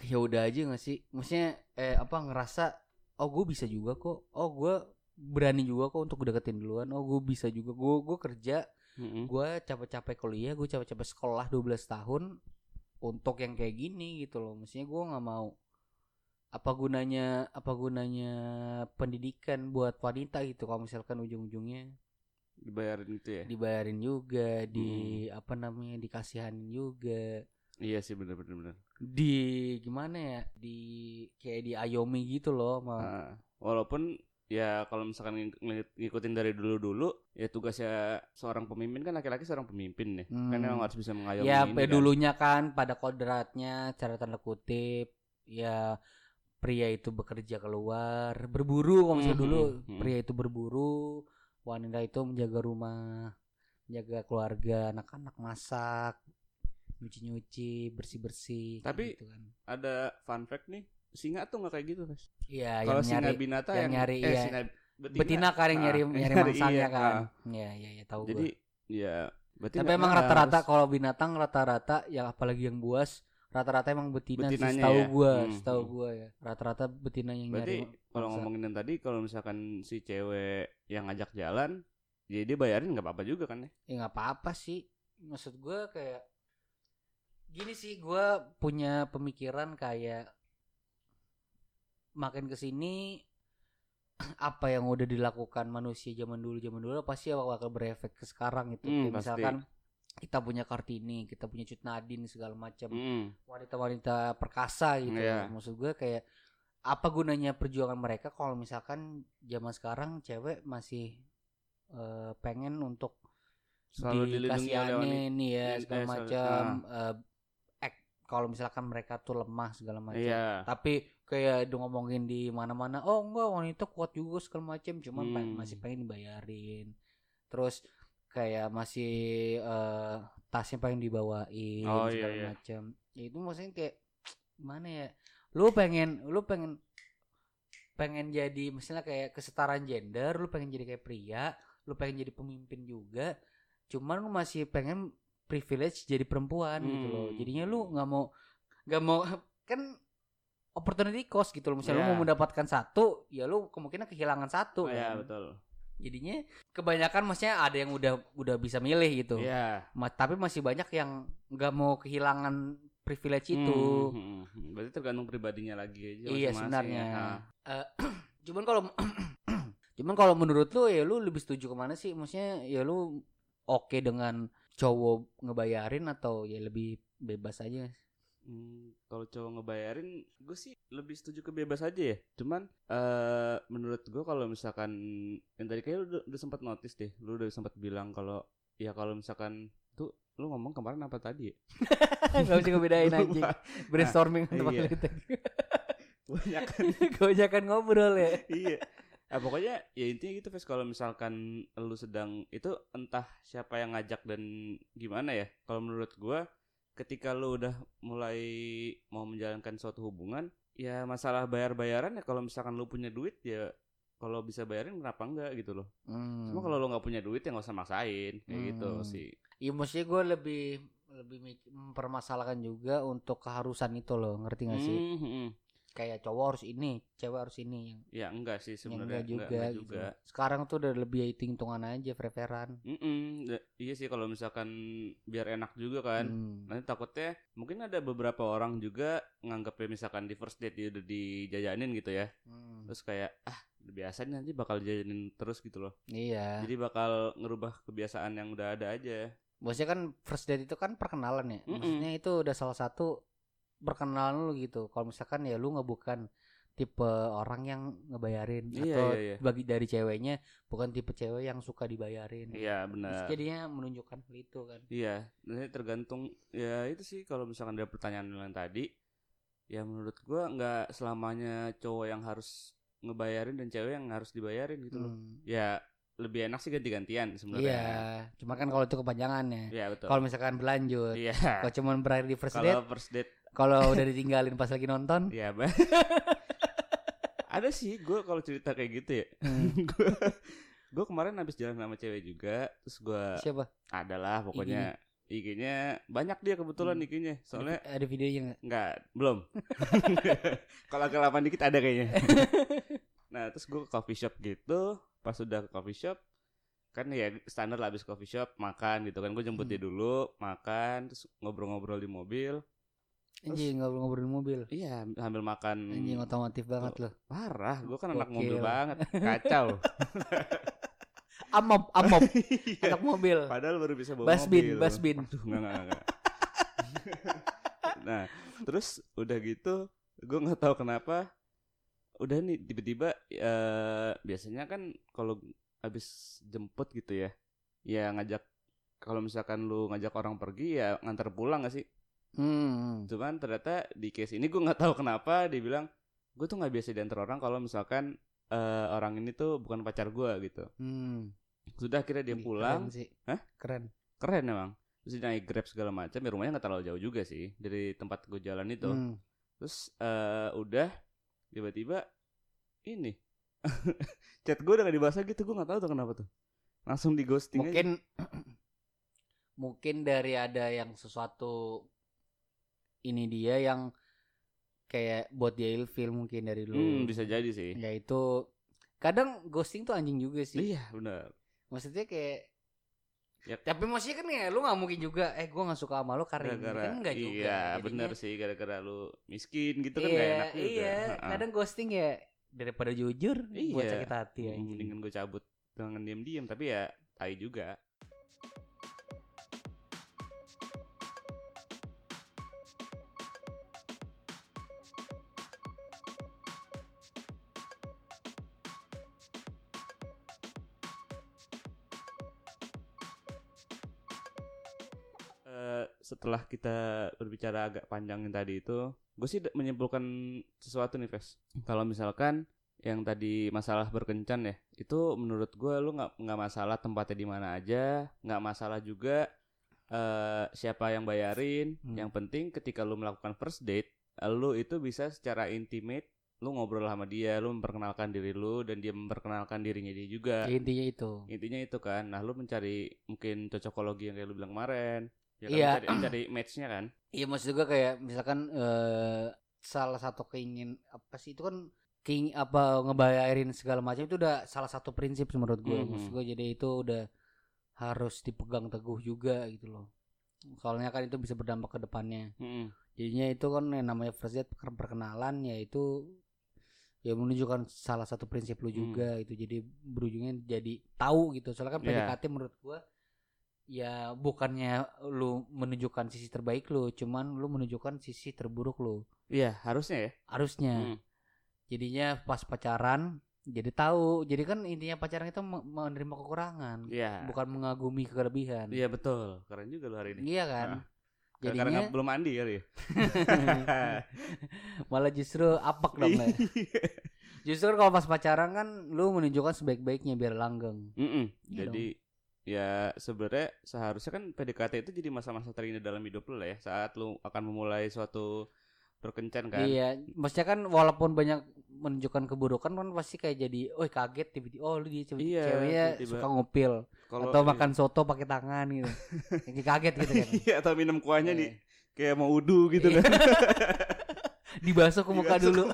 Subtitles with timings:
[0.00, 2.70] ya udah aja gak sih maksudnya eh apa ngerasa
[3.16, 4.74] oh gue bisa juga kok oh gue
[5.14, 6.90] berani juga kok untuk deketin duluan.
[6.92, 7.72] Oh gue bisa juga.
[7.72, 8.56] Gue gue kerja
[8.94, 9.26] Mm-mm.
[9.26, 12.38] gue capek-capek kuliah gue capek-capek sekolah 12 tahun
[13.02, 14.54] untuk yang kayak gini gitu loh.
[14.58, 15.48] Maksudnya gue nggak mau.
[16.54, 18.32] Apa gunanya apa gunanya
[18.94, 21.90] pendidikan buat wanita gitu kalau misalkan ujung-ujungnya?
[22.54, 23.44] Dibayarin itu ya.
[23.44, 27.42] dibayarin juga di apa namanya dikasihanin juga.
[27.82, 28.74] Iya sih benar benar benar.
[29.02, 29.34] di
[29.82, 30.40] gimana ya?
[30.54, 30.78] Di
[31.42, 34.14] kayak di ayomi gitu loh sama Nah, walaupun
[34.46, 37.94] ya kalau misalkan ng- ng- ngikutin dari dulu-dulu ya tugasnya
[38.30, 40.24] seorang pemimpin kan laki-laki seorang pemimpin ya.
[40.26, 40.60] Kan Hmm.
[40.60, 41.88] memang harus bisa mengayomi ya ini kan.
[41.88, 45.10] dulunya kan pada kodratnya cara tanda kutip
[45.44, 45.96] ya
[46.56, 49.98] pria itu bekerja keluar berburu kalau misalnya Mhm, dulu mhm.
[49.98, 50.94] pria itu berburu
[51.62, 53.32] wanita itu menjaga rumah
[53.84, 56.16] menjaga keluarga anak-anak masak
[56.96, 59.42] nyuci-nyuci bersih-bersih Tapi- gitu kan.
[59.66, 62.22] Ada fun fact nih, singa tuh nggak kayak gitu, Mas.
[62.48, 64.42] Iya, Kalau singa nyari binata yang yang, nyari, eh, iya.
[64.42, 64.60] singa
[65.16, 67.14] betina kan yang Ah, nyari yang nyari nyari, mangsanya iya, kan.
[67.16, 67.24] ah.
[67.48, 68.48] Iya, iya, iya tahu Jadi gua.
[68.88, 69.16] ya
[69.58, 73.10] berarti Tapi emang rata-rata kalau binatang rata-rata yang apalagi yang buas
[73.54, 75.06] rata-rata emang betina sih setahu ya?
[75.14, 75.90] gua, Hmm, setahu hmm.
[75.94, 76.28] gua ya.
[76.42, 77.78] Rata-rata betina yang Berarti nyari.
[78.12, 81.70] kalau ngomongin yang tadi kalau misalkan si cewek yang ngajak jalan,
[82.26, 83.70] ya dia bayarin nggak apa-apa juga kan ya?
[83.88, 84.80] ya nggak apa-apa sih.
[85.30, 86.22] Maksud gua kayak
[87.54, 88.24] gini sih gua
[88.62, 90.24] punya pemikiran kayak
[92.14, 93.18] makin ke sini
[94.38, 98.86] apa yang udah dilakukan manusia zaman dulu zaman dulu pasti bakal berefek ke sekarang gitu.
[98.86, 99.56] Hmm, Kayak misalkan
[100.14, 102.86] kita punya Kartini, kita punya Cut Nadine segala macam.
[102.88, 103.34] Mm.
[103.44, 105.18] wanita-wanita perkasa gitu.
[105.18, 105.50] Iya.
[105.50, 106.22] Maksud gue kayak
[106.84, 111.18] apa gunanya perjuangan mereka kalau misalkan zaman sekarang cewek masih
[111.90, 113.18] eh, pengen untuk
[113.90, 115.34] Selalu dilindungi oleh wanita.
[115.34, 117.33] nih ya Eh, segala selalu- macam eh, act
[118.24, 120.20] kalau misalkan mereka tuh lemah segala macam.
[120.20, 120.64] Iya.
[120.64, 125.56] Tapi kayak udah ngomongin di mana-mana, oh enggak wanita kuat juga segala macam, cuman Hmm.
[125.56, 126.92] masih pengen dibayarin.
[127.48, 127.84] Terus
[128.32, 129.12] kayak masih
[129.60, 130.16] eh,
[130.50, 132.46] tasnya pengen dibawain Oh, iya, segala iya.
[132.50, 132.82] macam.
[133.14, 133.94] Ya itu maksudnya kayak
[134.54, 135.08] gimana ya?
[135.54, 136.82] Lu pengen lu pengen
[137.94, 141.54] pengen jadi misalnya kayak kesetaraan gender, lu pengen jadi kayak pria,
[141.86, 143.38] lu pengen jadi pemimpin juga,
[143.86, 147.26] cuman lu masih pengen privilege jadi perempuan gitu loh.
[147.28, 147.36] Hmm.
[147.36, 148.24] Jadinya lu nggak mau
[148.84, 149.18] nggak mau
[149.68, 149.80] kan
[150.72, 151.78] opportunity cost gitu loh.
[151.78, 152.10] Misalnya lu Iya.
[152.10, 154.86] mau mendapatkan satu, ya lu kemungkinan kehilangan satu.
[154.86, 155.16] Oh, Iya kan.
[155.22, 155.44] betul.
[155.94, 156.42] Jadinya
[156.74, 159.36] kebanyakan maksudnya ada yang udah udah bisa milih gitu.
[159.38, 159.86] Iya.
[159.94, 163.78] Ma- tapi masih banyak yang nggak mau kehilangan privilege itu.
[164.10, 164.68] Hmm, hmm, hmm.
[164.74, 166.26] Berarti tergantung pribadinya lagi aja.
[166.26, 166.98] Iya sebenarnya.
[167.00, 167.14] ya.
[167.14, 167.86] Nah, Eh,
[168.44, 168.80] cuman kalau
[169.96, 172.10] cuman kalau menurut lu ya lu lebih setuju ke mana sih?
[172.12, 173.22] Maksudnya ya lu
[173.64, 177.90] oke dengan cowok ngebayarin atau ya lebih bebas aja?
[178.44, 182.16] Hmm, kalau cowok ngebayarin, gue sih lebih setuju ke bebas aja ya.
[182.36, 184.90] Cuman eh menurut gue kalau misalkan
[185.56, 188.44] yang tadi kayak lu udah, udah sempat notice deh, lu udah sempat bilang kalau
[188.76, 191.56] ya kalau misalkan tuh lu ngomong kemarin apa tadi ya?
[192.42, 193.44] Gak bisa ngebedain anjing
[193.86, 194.90] Brainstorming nah, iya.
[196.26, 196.82] Kebanyakan
[197.14, 198.78] Kebanyakan ngobrol ya Iya
[199.34, 200.62] Nah, pokoknya ya intinya gitu Fes.
[200.62, 204.38] Kalau misalkan lu sedang itu entah siapa yang ngajak dan
[204.94, 206.46] gimana ya kalau menurut gua
[206.94, 207.74] ketika lu udah
[208.06, 208.38] mulai
[209.10, 213.74] mau menjalankan suatu hubungan ya masalah bayar-bayaran ya kalau misalkan lu punya duit ya
[214.22, 215.90] kalau bisa bayarin kenapa enggak gitu loh.
[216.06, 216.46] Hmm.
[216.46, 219.02] cuma kalau lu nggak punya duit ya nggak usah maksain kayak gitu hmm.
[219.02, 219.28] gitu sih.
[219.58, 220.64] Iya maksudnya gue lebih
[221.10, 221.38] lebih
[221.74, 224.98] mempermasalahkan juga untuk keharusan itu loh ngerti gak sih?
[224.98, 225.63] Hmm, hmm, hmm
[225.94, 228.02] kayak cowok harus ini, cewek harus ini.
[228.10, 229.22] Ya enggak sih sebenarnya.
[229.22, 229.78] enggak juga, enggak, enggak gitu.
[229.86, 230.04] juga.
[230.26, 232.70] Sekarang tuh udah lebih hitung-hitungan aja preferan.
[232.82, 233.22] Mm -mm,
[233.78, 234.68] iya sih kalau misalkan
[235.22, 236.26] biar enak juga kan.
[236.26, 236.66] Hmm.
[236.66, 241.90] Nanti takutnya mungkin ada beberapa orang juga nganggapnya misalkan di first date dia udah dijajanin
[241.94, 242.26] gitu ya.
[242.42, 242.90] Hmm.
[242.90, 245.94] Terus kayak ah biasa nanti bakal dijajanin terus gitu loh.
[246.10, 246.66] Iya.
[246.66, 249.30] Jadi bakal ngerubah kebiasaan yang udah ada aja.
[249.62, 251.60] Maksudnya kan first date itu kan perkenalan ya.
[251.62, 251.78] Mm -mm.
[251.78, 253.22] Maksudnya itu udah salah satu
[253.84, 256.26] perkenalan lu gitu kalau misalkan ya lu nggak bukan
[256.74, 259.36] tipe orang yang ngebayarin iya, atau iya, iya.
[259.38, 260.34] bagi dari ceweknya
[260.66, 262.50] bukan tipe cewek yang suka dibayarin.
[262.50, 263.30] Iya benar.
[263.30, 264.80] jadinya menunjukkan hal itu kan.
[264.90, 268.90] Iya, ini tergantung ya itu sih kalau misalkan ada pertanyaan yang tadi
[269.70, 272.74] ya menurut gua nggak selamanya cowok yang harus
[273.06, 275.14] ngebayarin dan cewek yang harus dibayarin gitu loh.
[275.14, 275.46] Hmm.
[275.46, 275.78] Ya
[276.14, 277.66] lebih enak sih ganti-gantian sebenarnya.
[277.66, 277.90] Iya,
[278.38, 279.64] cuma kan kalau itu kepanjangan ya.
[279.74, 280.06] Iya betul.
[280.06, 281.34] Kalau misalkan berlanjut, iya.
[281.34, 282.70] Kalau cuma berakhir di first date.
[282.70, 285.30] Kalau first date kalau udah ditinggalin pas lagi nonton?
[285.30, 285.54] Iya,
[287.54, 289.26] Ada sih gue kalau cerita kayak gitu ya.
[289.46, 289.86] Hmm.
[290.94, 293.70] gue kemarin habis jalan sama cewek juga, terus gue Siapa?
[293.94, 294.98] Adalah pokoknya
[295.30, 297.04] IG-nya banyak dia kebetulan hmm.
[297.06, 297.34] IG-nya.
[297.46, 298.58] Soalnya ada, ada videonya enggak?
[298.62, 299.38] Enggak, belum.
[300.90, 302.10] kalau agak lama dikit ada kayaknya.
[303.30, 306.20] nah, terus gue ke coffee shop gitu, pas udah ke coffee shop
[306.94, 309.72] kan ya standar lah habis coffee shop makan gitu kan gue jemput hmm.
[309.72, 312.60] dia dulu makan terus ngobrol-ngobrol di mobil
[313.42, 314.60] Anjing ngobrol-ngobrol mobil.
[314.70, 315.90] Iya, sambil makan.
[315.90, 317.12] Anjing otomotif banget loh.
[317.26, 319.82] Parah, gue kan anak mobil banget, kacau.
[321.50, 322.22] amop, amop,
[322.86, 323.38] anak mobil.
[323.50, 324.78] Padahal baru bisa bawa basbin, mobil.
[324.78, 326.04] Basbin, Aduh, enggak, enggak, enggak.
[328.06, 328.22] nah,
[328.64, 329.74] terus udah gitu,
[330.22, 331.28] gue nggak tahu kenapa.
[332.22, 335.40] Udah nih tiba-tiba uh, biasanya kan kalau
[335.84, 337.30] habis jemput gitu ya,
[337.84, 338.42] ya ngajak
[339.02, 341.84] kalau misalkan lu ngajak orang pergi ya ngantar pulang gak sih?
[342.34, 343.06] Hmm.
[343.06, 345.86] Cuman ternyata di case ini gue nggak tahu kenapa dia bilang
[346.34, 348.18] gue tuh nggak biasa diantar orang kalau misalkan
[348.50, 350.64] uh, orang ini tuh bukan pacar gue gitu.
[350.82, 351.30] Hmm.
[351.78, 352.90] Sudah akhirnya dia pulang.
[352.90, 353.06] Keren sih.
[353.28, 353.40] Hah?
[353.60, 353.84] Keren.
[354.18, 354.70] Keren emang.
[355.04, 356.20] Terus dia naik grab segala macam.
[356.20, 358.90] Ya rumahnya nggak terlalu jauh juga sih dari tempat gue jalan itu.
[358.90, 359.14] Hmm.
[359.60, 360.90] Terus uh, udah
[361.54, 362.02] tiba-tiba
[362.90, 363.14] ini
[364.44, 366.28] chat gue udah gak dibahas gitu gue nggak tahu tuh kenapa tuh
[366.84, 368.28] langsung di ghosting mungkin aja.
[369.62, 371.86] mungkin dari ada yang sesuatu
[373.04, 373.92] ini dia yang
[374.88, 376.78] kayak buat dia ilfil mungkin dari lu.
[376.78, 377.74] Hmm, bisa jadi sih.
[377.76, 378.46] Ya itu
[379.02, 380.72] kadang ghosting tuh anjing juga sih.
[380.72, 381.34] Iya, benar.
[381.68, 382.50] Maksudnya kayak
[383.44, 383.60] Ya.
[383.60, 386.56] Tapi maksudnya kan ya lu gak mungkin juga eh gua gak suka sama lu karena
[386.56, 387.44] gara -gara, kan enggak juga.
[387.44, 390.64] Iya, benar sih gara-gara lu miskin gitu kan iya, gak enak juga.
[390.64, 390.96] Iya,
[391.28, 392.16] kadang ghosting ya
[392.54, 393.74] daripada jujur iya.
[393.74, 394.54] buat sakit hati ya.
[394.56, 395.42] Mendingan gue cabut
[395.74, 396.86] dengan diam-diam tapi ya
[397.18, 397.74] tai juga.
[416.24, 416.76] Setelah kita
[417.20, 420.00] berbicara agak panjang tadi itu, gue sih menyimpulkan
[420.56, 421.36] sesuatu nih, Ves.
[421.68, 422.48] Kalau misalkan
[422.80, 427.60] yang tadi masalah berkencan ya, itu menurut gue lu nggak nggak masalah tempatnya di mana
[427.60, 429.28] aja, nggak masalah juga
[429.92, 431.76] uh, siapa yang bayarin.
[431.84, 431.92] Hmm.
[431.92, 433.92] Yang penting ketika lu melakukan first date,
[434.24, 436.08] lu itu bisa secara intimate
[436.40, 440.48] lu ngobrol sama dia, lu memperkenalkan diri lu dan dia memperkenalkan dirinya dia juga.
[440.48, 441.24] Intinya itu.
[441.28, 442.08] Intinya itu kan.
[442.08, 445.70] Nah, lu mencari mungkin cocokologi yang kayak lu bilang kemarin ya kan iya.
[445.80, 449.30] cari, cari matchnya kan iya maksud juga kayak misalkan uh,
[449.64, 451.72] salah satu keingin apa sih itu kan
[452.04, 455.90] king apa ngebayarin segala macam itu udah salah satu prinsip menurut gue mm -hmm.
[455.90, 457.02] maksud gue jadi itu udah
[457.80, 459.88] harus dipegang teguh juga gitu loh
[460.60, 462.64] soalnya kan itu bisa berdampak ke depannya mm -hmm.
[463.00, 466.04] jadinya itu kan yang namanya first date perkenalan ya itu
[467.00, 469.22] ya menunjukkan salah satu prinsip lu juga mm.
[469.24, 472.08] itu jadi berujungnya jadi tahu gitu soalnya kan yeah.
[472.08, 472.80] PDKT menurut gua
[473.64, 479.02] ya bukannya lu menunjukkan sisi terbaik lu, cuman lu menunjukkan sisi terburuk lu.
[479.26, 480.10] Iya, harusnya ya.
[480.26, 480.74] Harusnya.
[480.76, 480.96] Hmm.
[481.66, 487.24] Jadinya pas pacaran jadi tahu jadi kan intinya pacaran itu menerima kekurangan Iya.
[487.24, 489.42] bukan mengagumi kelebihan Iya betul.
[489.44, 490.20] Keren juga lu hari ini.
[490.30, 490.82] iya kan Nah,
[491.44, 492.62] Karena jadinya nggak- belum mandi kali ya.
[494.90, 496.26] malah justru apak dong Le.
[497.46, 501.24] justru kalau pas pacaran kan lu menunjukkan sebaik-baiknya biar langgeng Mm-mm.
[501.50, 501.84] Iya Jadi
[502.54, 507.18] ya sebenarnya seharusnya kan PDKT itu jadi masa-masa terindah dalam hidup lah ya saat lu
[507.20, 508.46] akan memulai suatu
[508.98, 509.68] berkencan kan.
[509.68, 514.80] Iya, maksudnya kan walaupun banyak menunjukkan keburukan kan pasti kayak jadi, oh kaget tiba-tiba, oh
[514.80, 516.08] lu dia cewek Iya, ceweknya tiba-tiba.
[516.16, 516.72] suka ngupil
[517.12, 518.88] Kalau atau makan soto pakai tangan gitu,
[519.44, 520.28] kayak kaget gitu kan.
[520.40, 521.40] Iya atau minum kuahnya Iya.
[521.44, 521.50] nih
[521.92, 523.04] kayak mau udu gitu Iya.
[523.04, 523.12] kan.
[524.64, 525.64] Dibasuh ke muka Dibasuh ke dulu.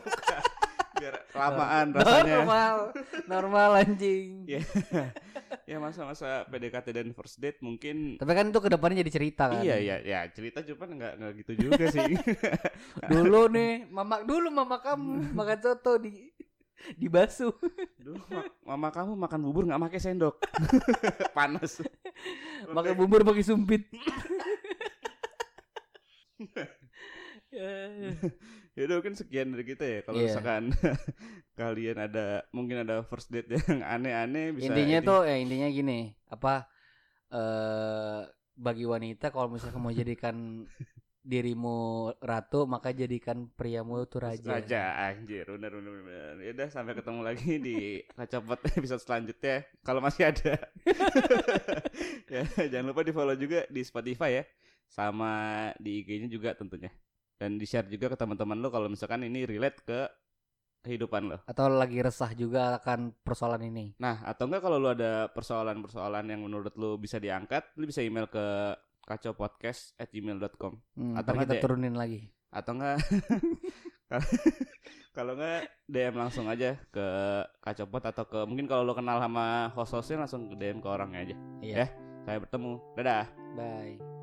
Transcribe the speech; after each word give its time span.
Biar 0.99 1.15
kelamaan 1.31 1.87
rasanya. 1.97 2.35
Normal, 2.35 2.75
normal 3.31 3.71
anjing. 3.79 4.29
Iya. 4.51 4.63
Ya 5.71 5.79
masa-masa 5.79 6.43
PDKT 6.51 6.91
dan 6.91 7.15
first 7.15 7.39
date 7.39 7.63
mungkin 7.63 8.19
Tapi 8.19 8.33
kan 8.35 8.51
itu 8.51 8.59
ke 8.59 8.67
depannya 8.75 9.07
jadi 9.07 9.13
cerita 9.15 9.47
kan. 9.47 9.63
Iya 9.63 9.77
iya 9.79 9.97
ya 10.03 10.21
cerita 10.35 10.67
cuma 10.67 10.91
nggak 10.91 11.13
nggak 11.23 11.33
gitu 11.47 11.53
juga 11.71 11.85
sih. 11.95 12.11
Dulu 13.15 13.47
nih, 13.55 13.87
mama 13.87 14.27
dulu 14.27 14.51
mama 14.51 14.83
kamu 14.83 15.31
makan 15.31 15.59
soto 15.63 15.95
di 16.03 16.35
dibasuh. 16.99 17.55
Duh, 18.03 18.19
ma- 18.35 18.51
mama 18.75 18.89
kamu 18.91 19.15
makan 19.15 19.41
bubur 19.47 19.63
nggak 19.71 19.79
pakai 19.87 20.01
sendok. 20.03 20.43
Panas. 21.39 21.79
Makan 22.77 22.93
bubur 22.99 23.23
pakai 23.23 23.45
sumpit. 23.47 23.87
Ya 28.81 28.89
udah 28.89 28.97
mungkin 28.97 29.13
sekian 29.15 29.53
dari 29.53 29.65
kita 29.67 29.85
ya. 29.85 30.01
Kalau 30.01 30.17
Iya. 30.17 30.25
misalkan 30.33 30.63
kalian 31.61 31.99
ada 32.01 32.27
mungkin 32.51 32.81
ada 32.81 33.05
first 33.05 33.29
date 33.29 33.53
yang 33.53 33.85
aneh-aneh 33.85 34.57
bisa 34.57 34.73
intinya 34.73 34.99
ini. 34.99 35.07
tuh 35.07 35.21
ya 35.23 35.37
intinya 35.37 35.69
gini 35.69 35.99
apa 36.27 36.65
eh 37.29 38.21
bagi 38.57 38.85
wanita 38.85 39.29
kalau 39.29 39.53
misalnya 39.53 39.77
mau 39.77 39.93
jadikan 39.93 40.65
dirimu 41.21 41.77
ratu 42.17 42.65
maka 42.65 42.97
jadikan 42.97 43.45
priamu 43.53 44.01
tuh 44.05 44.25
raja 44.25 44.57
Raja 44.57 44.83
anjir 45.05 45.45
bener 45.45 45.69
bener 45.71 45.93
bener. 46.01 46.35
Ya 46.41 46.51
udah 46.57 46.69
sampai 46.71 46.97
ketemu 46.97 47.21
lagi 47.21 47.53
di 47.57 47.77
kacopot 48.17 48.57
episode 48.73 49.05
selanjutnya 49.05 49.69
kalau 49.85 50.01
masih 50.01 50.33
ada. 50.33 50.57
ya 52.27 52.41
jangan 52.67 52.87
lupa 52.89 53.05
di 53.05 53.13
follow 53.13 53.37
juga 53.37 53.69
di 53.69 53.83
Spotify 53.83 54.41
ya 54.41 54.45
sama 54.89 55.33
di 55.77 56.03
IG-nya 56.03 56.27
juga 56.27 56.51
tentunya 56.53 56.89
dan 57.41 57.57
di 57.57 57.65
share 57.65 57.89
juga 57.89 58.13
ke 58.13 58.17
teman-teman 58.21 58.61
lo 58.61 58.69
kalau 58.69 58.93
misalkan 58.93 59.25
ini 59.25 59.49
relate 59.49 59.81
ke 59.81 60.01
kehidupan 60.85 61.23
lo. 61.33 61.39
atau 61.49 61.73
lagi 61.73 62.01
resah 62.05 62.33
juga 62.37 62.77
akan 62.81 63.17
persoalan 63.25 63.65
ini. 63.65 63.97
Nah 63.97 64.21
atau 64.29 64.45
enggak 64.45 64.61
kalau 64.69 64.77
lo 64.77 64.93
ada 64.93 65.33
persoalan-persoalan 65.33 66.29
yang 66.29 66.45
menurut 66.45 66.73
lo 66.77 67.01
bisa 67.01 67.17
diangkat, 67.17 67.73
lo 67.81 67.85
bisa 67.89 68.05
email 68.05 68.29
ke 68.29 68.77
kacopodcast@gmail.com 69.09 70.73
hmm, 71.01 71.15
Atau 71.17 71.33
kita 71.41 71.61
turunin 71.65 71.97
lagi. 71.97 72.29
Atau 72.53 72.77
enggak? 72.77 73.01
Kalau 75.17 75.35
enggak 75.35 75.71
DM 75.91 76.15
langsung 76.15 76.47
aja 76.47 76.79
ke 76.89 77.07
kacopot 77.59 78.03
atau 78.03 78.25
ke 78.31 78.41
mungkin 78.47 78.71
kalau 78.71 78.87
lo 78.87 78.95
kenal 78.95 79.19
sama 79.19 79.71
host-hostnya 79.75 80.23
langsung 80.23 80.47
ke 80.51 80.55
DM 80.55 80.79
ke 80.79 80.89
orangnya 80.89 81.21
aja. 81.27 81.37
Iya. 81.61 81.87
Saya 82.23 82.39
bertemu. 82.39 82.73
Dadah. 82.95 83.27
Bye 83.59 84.20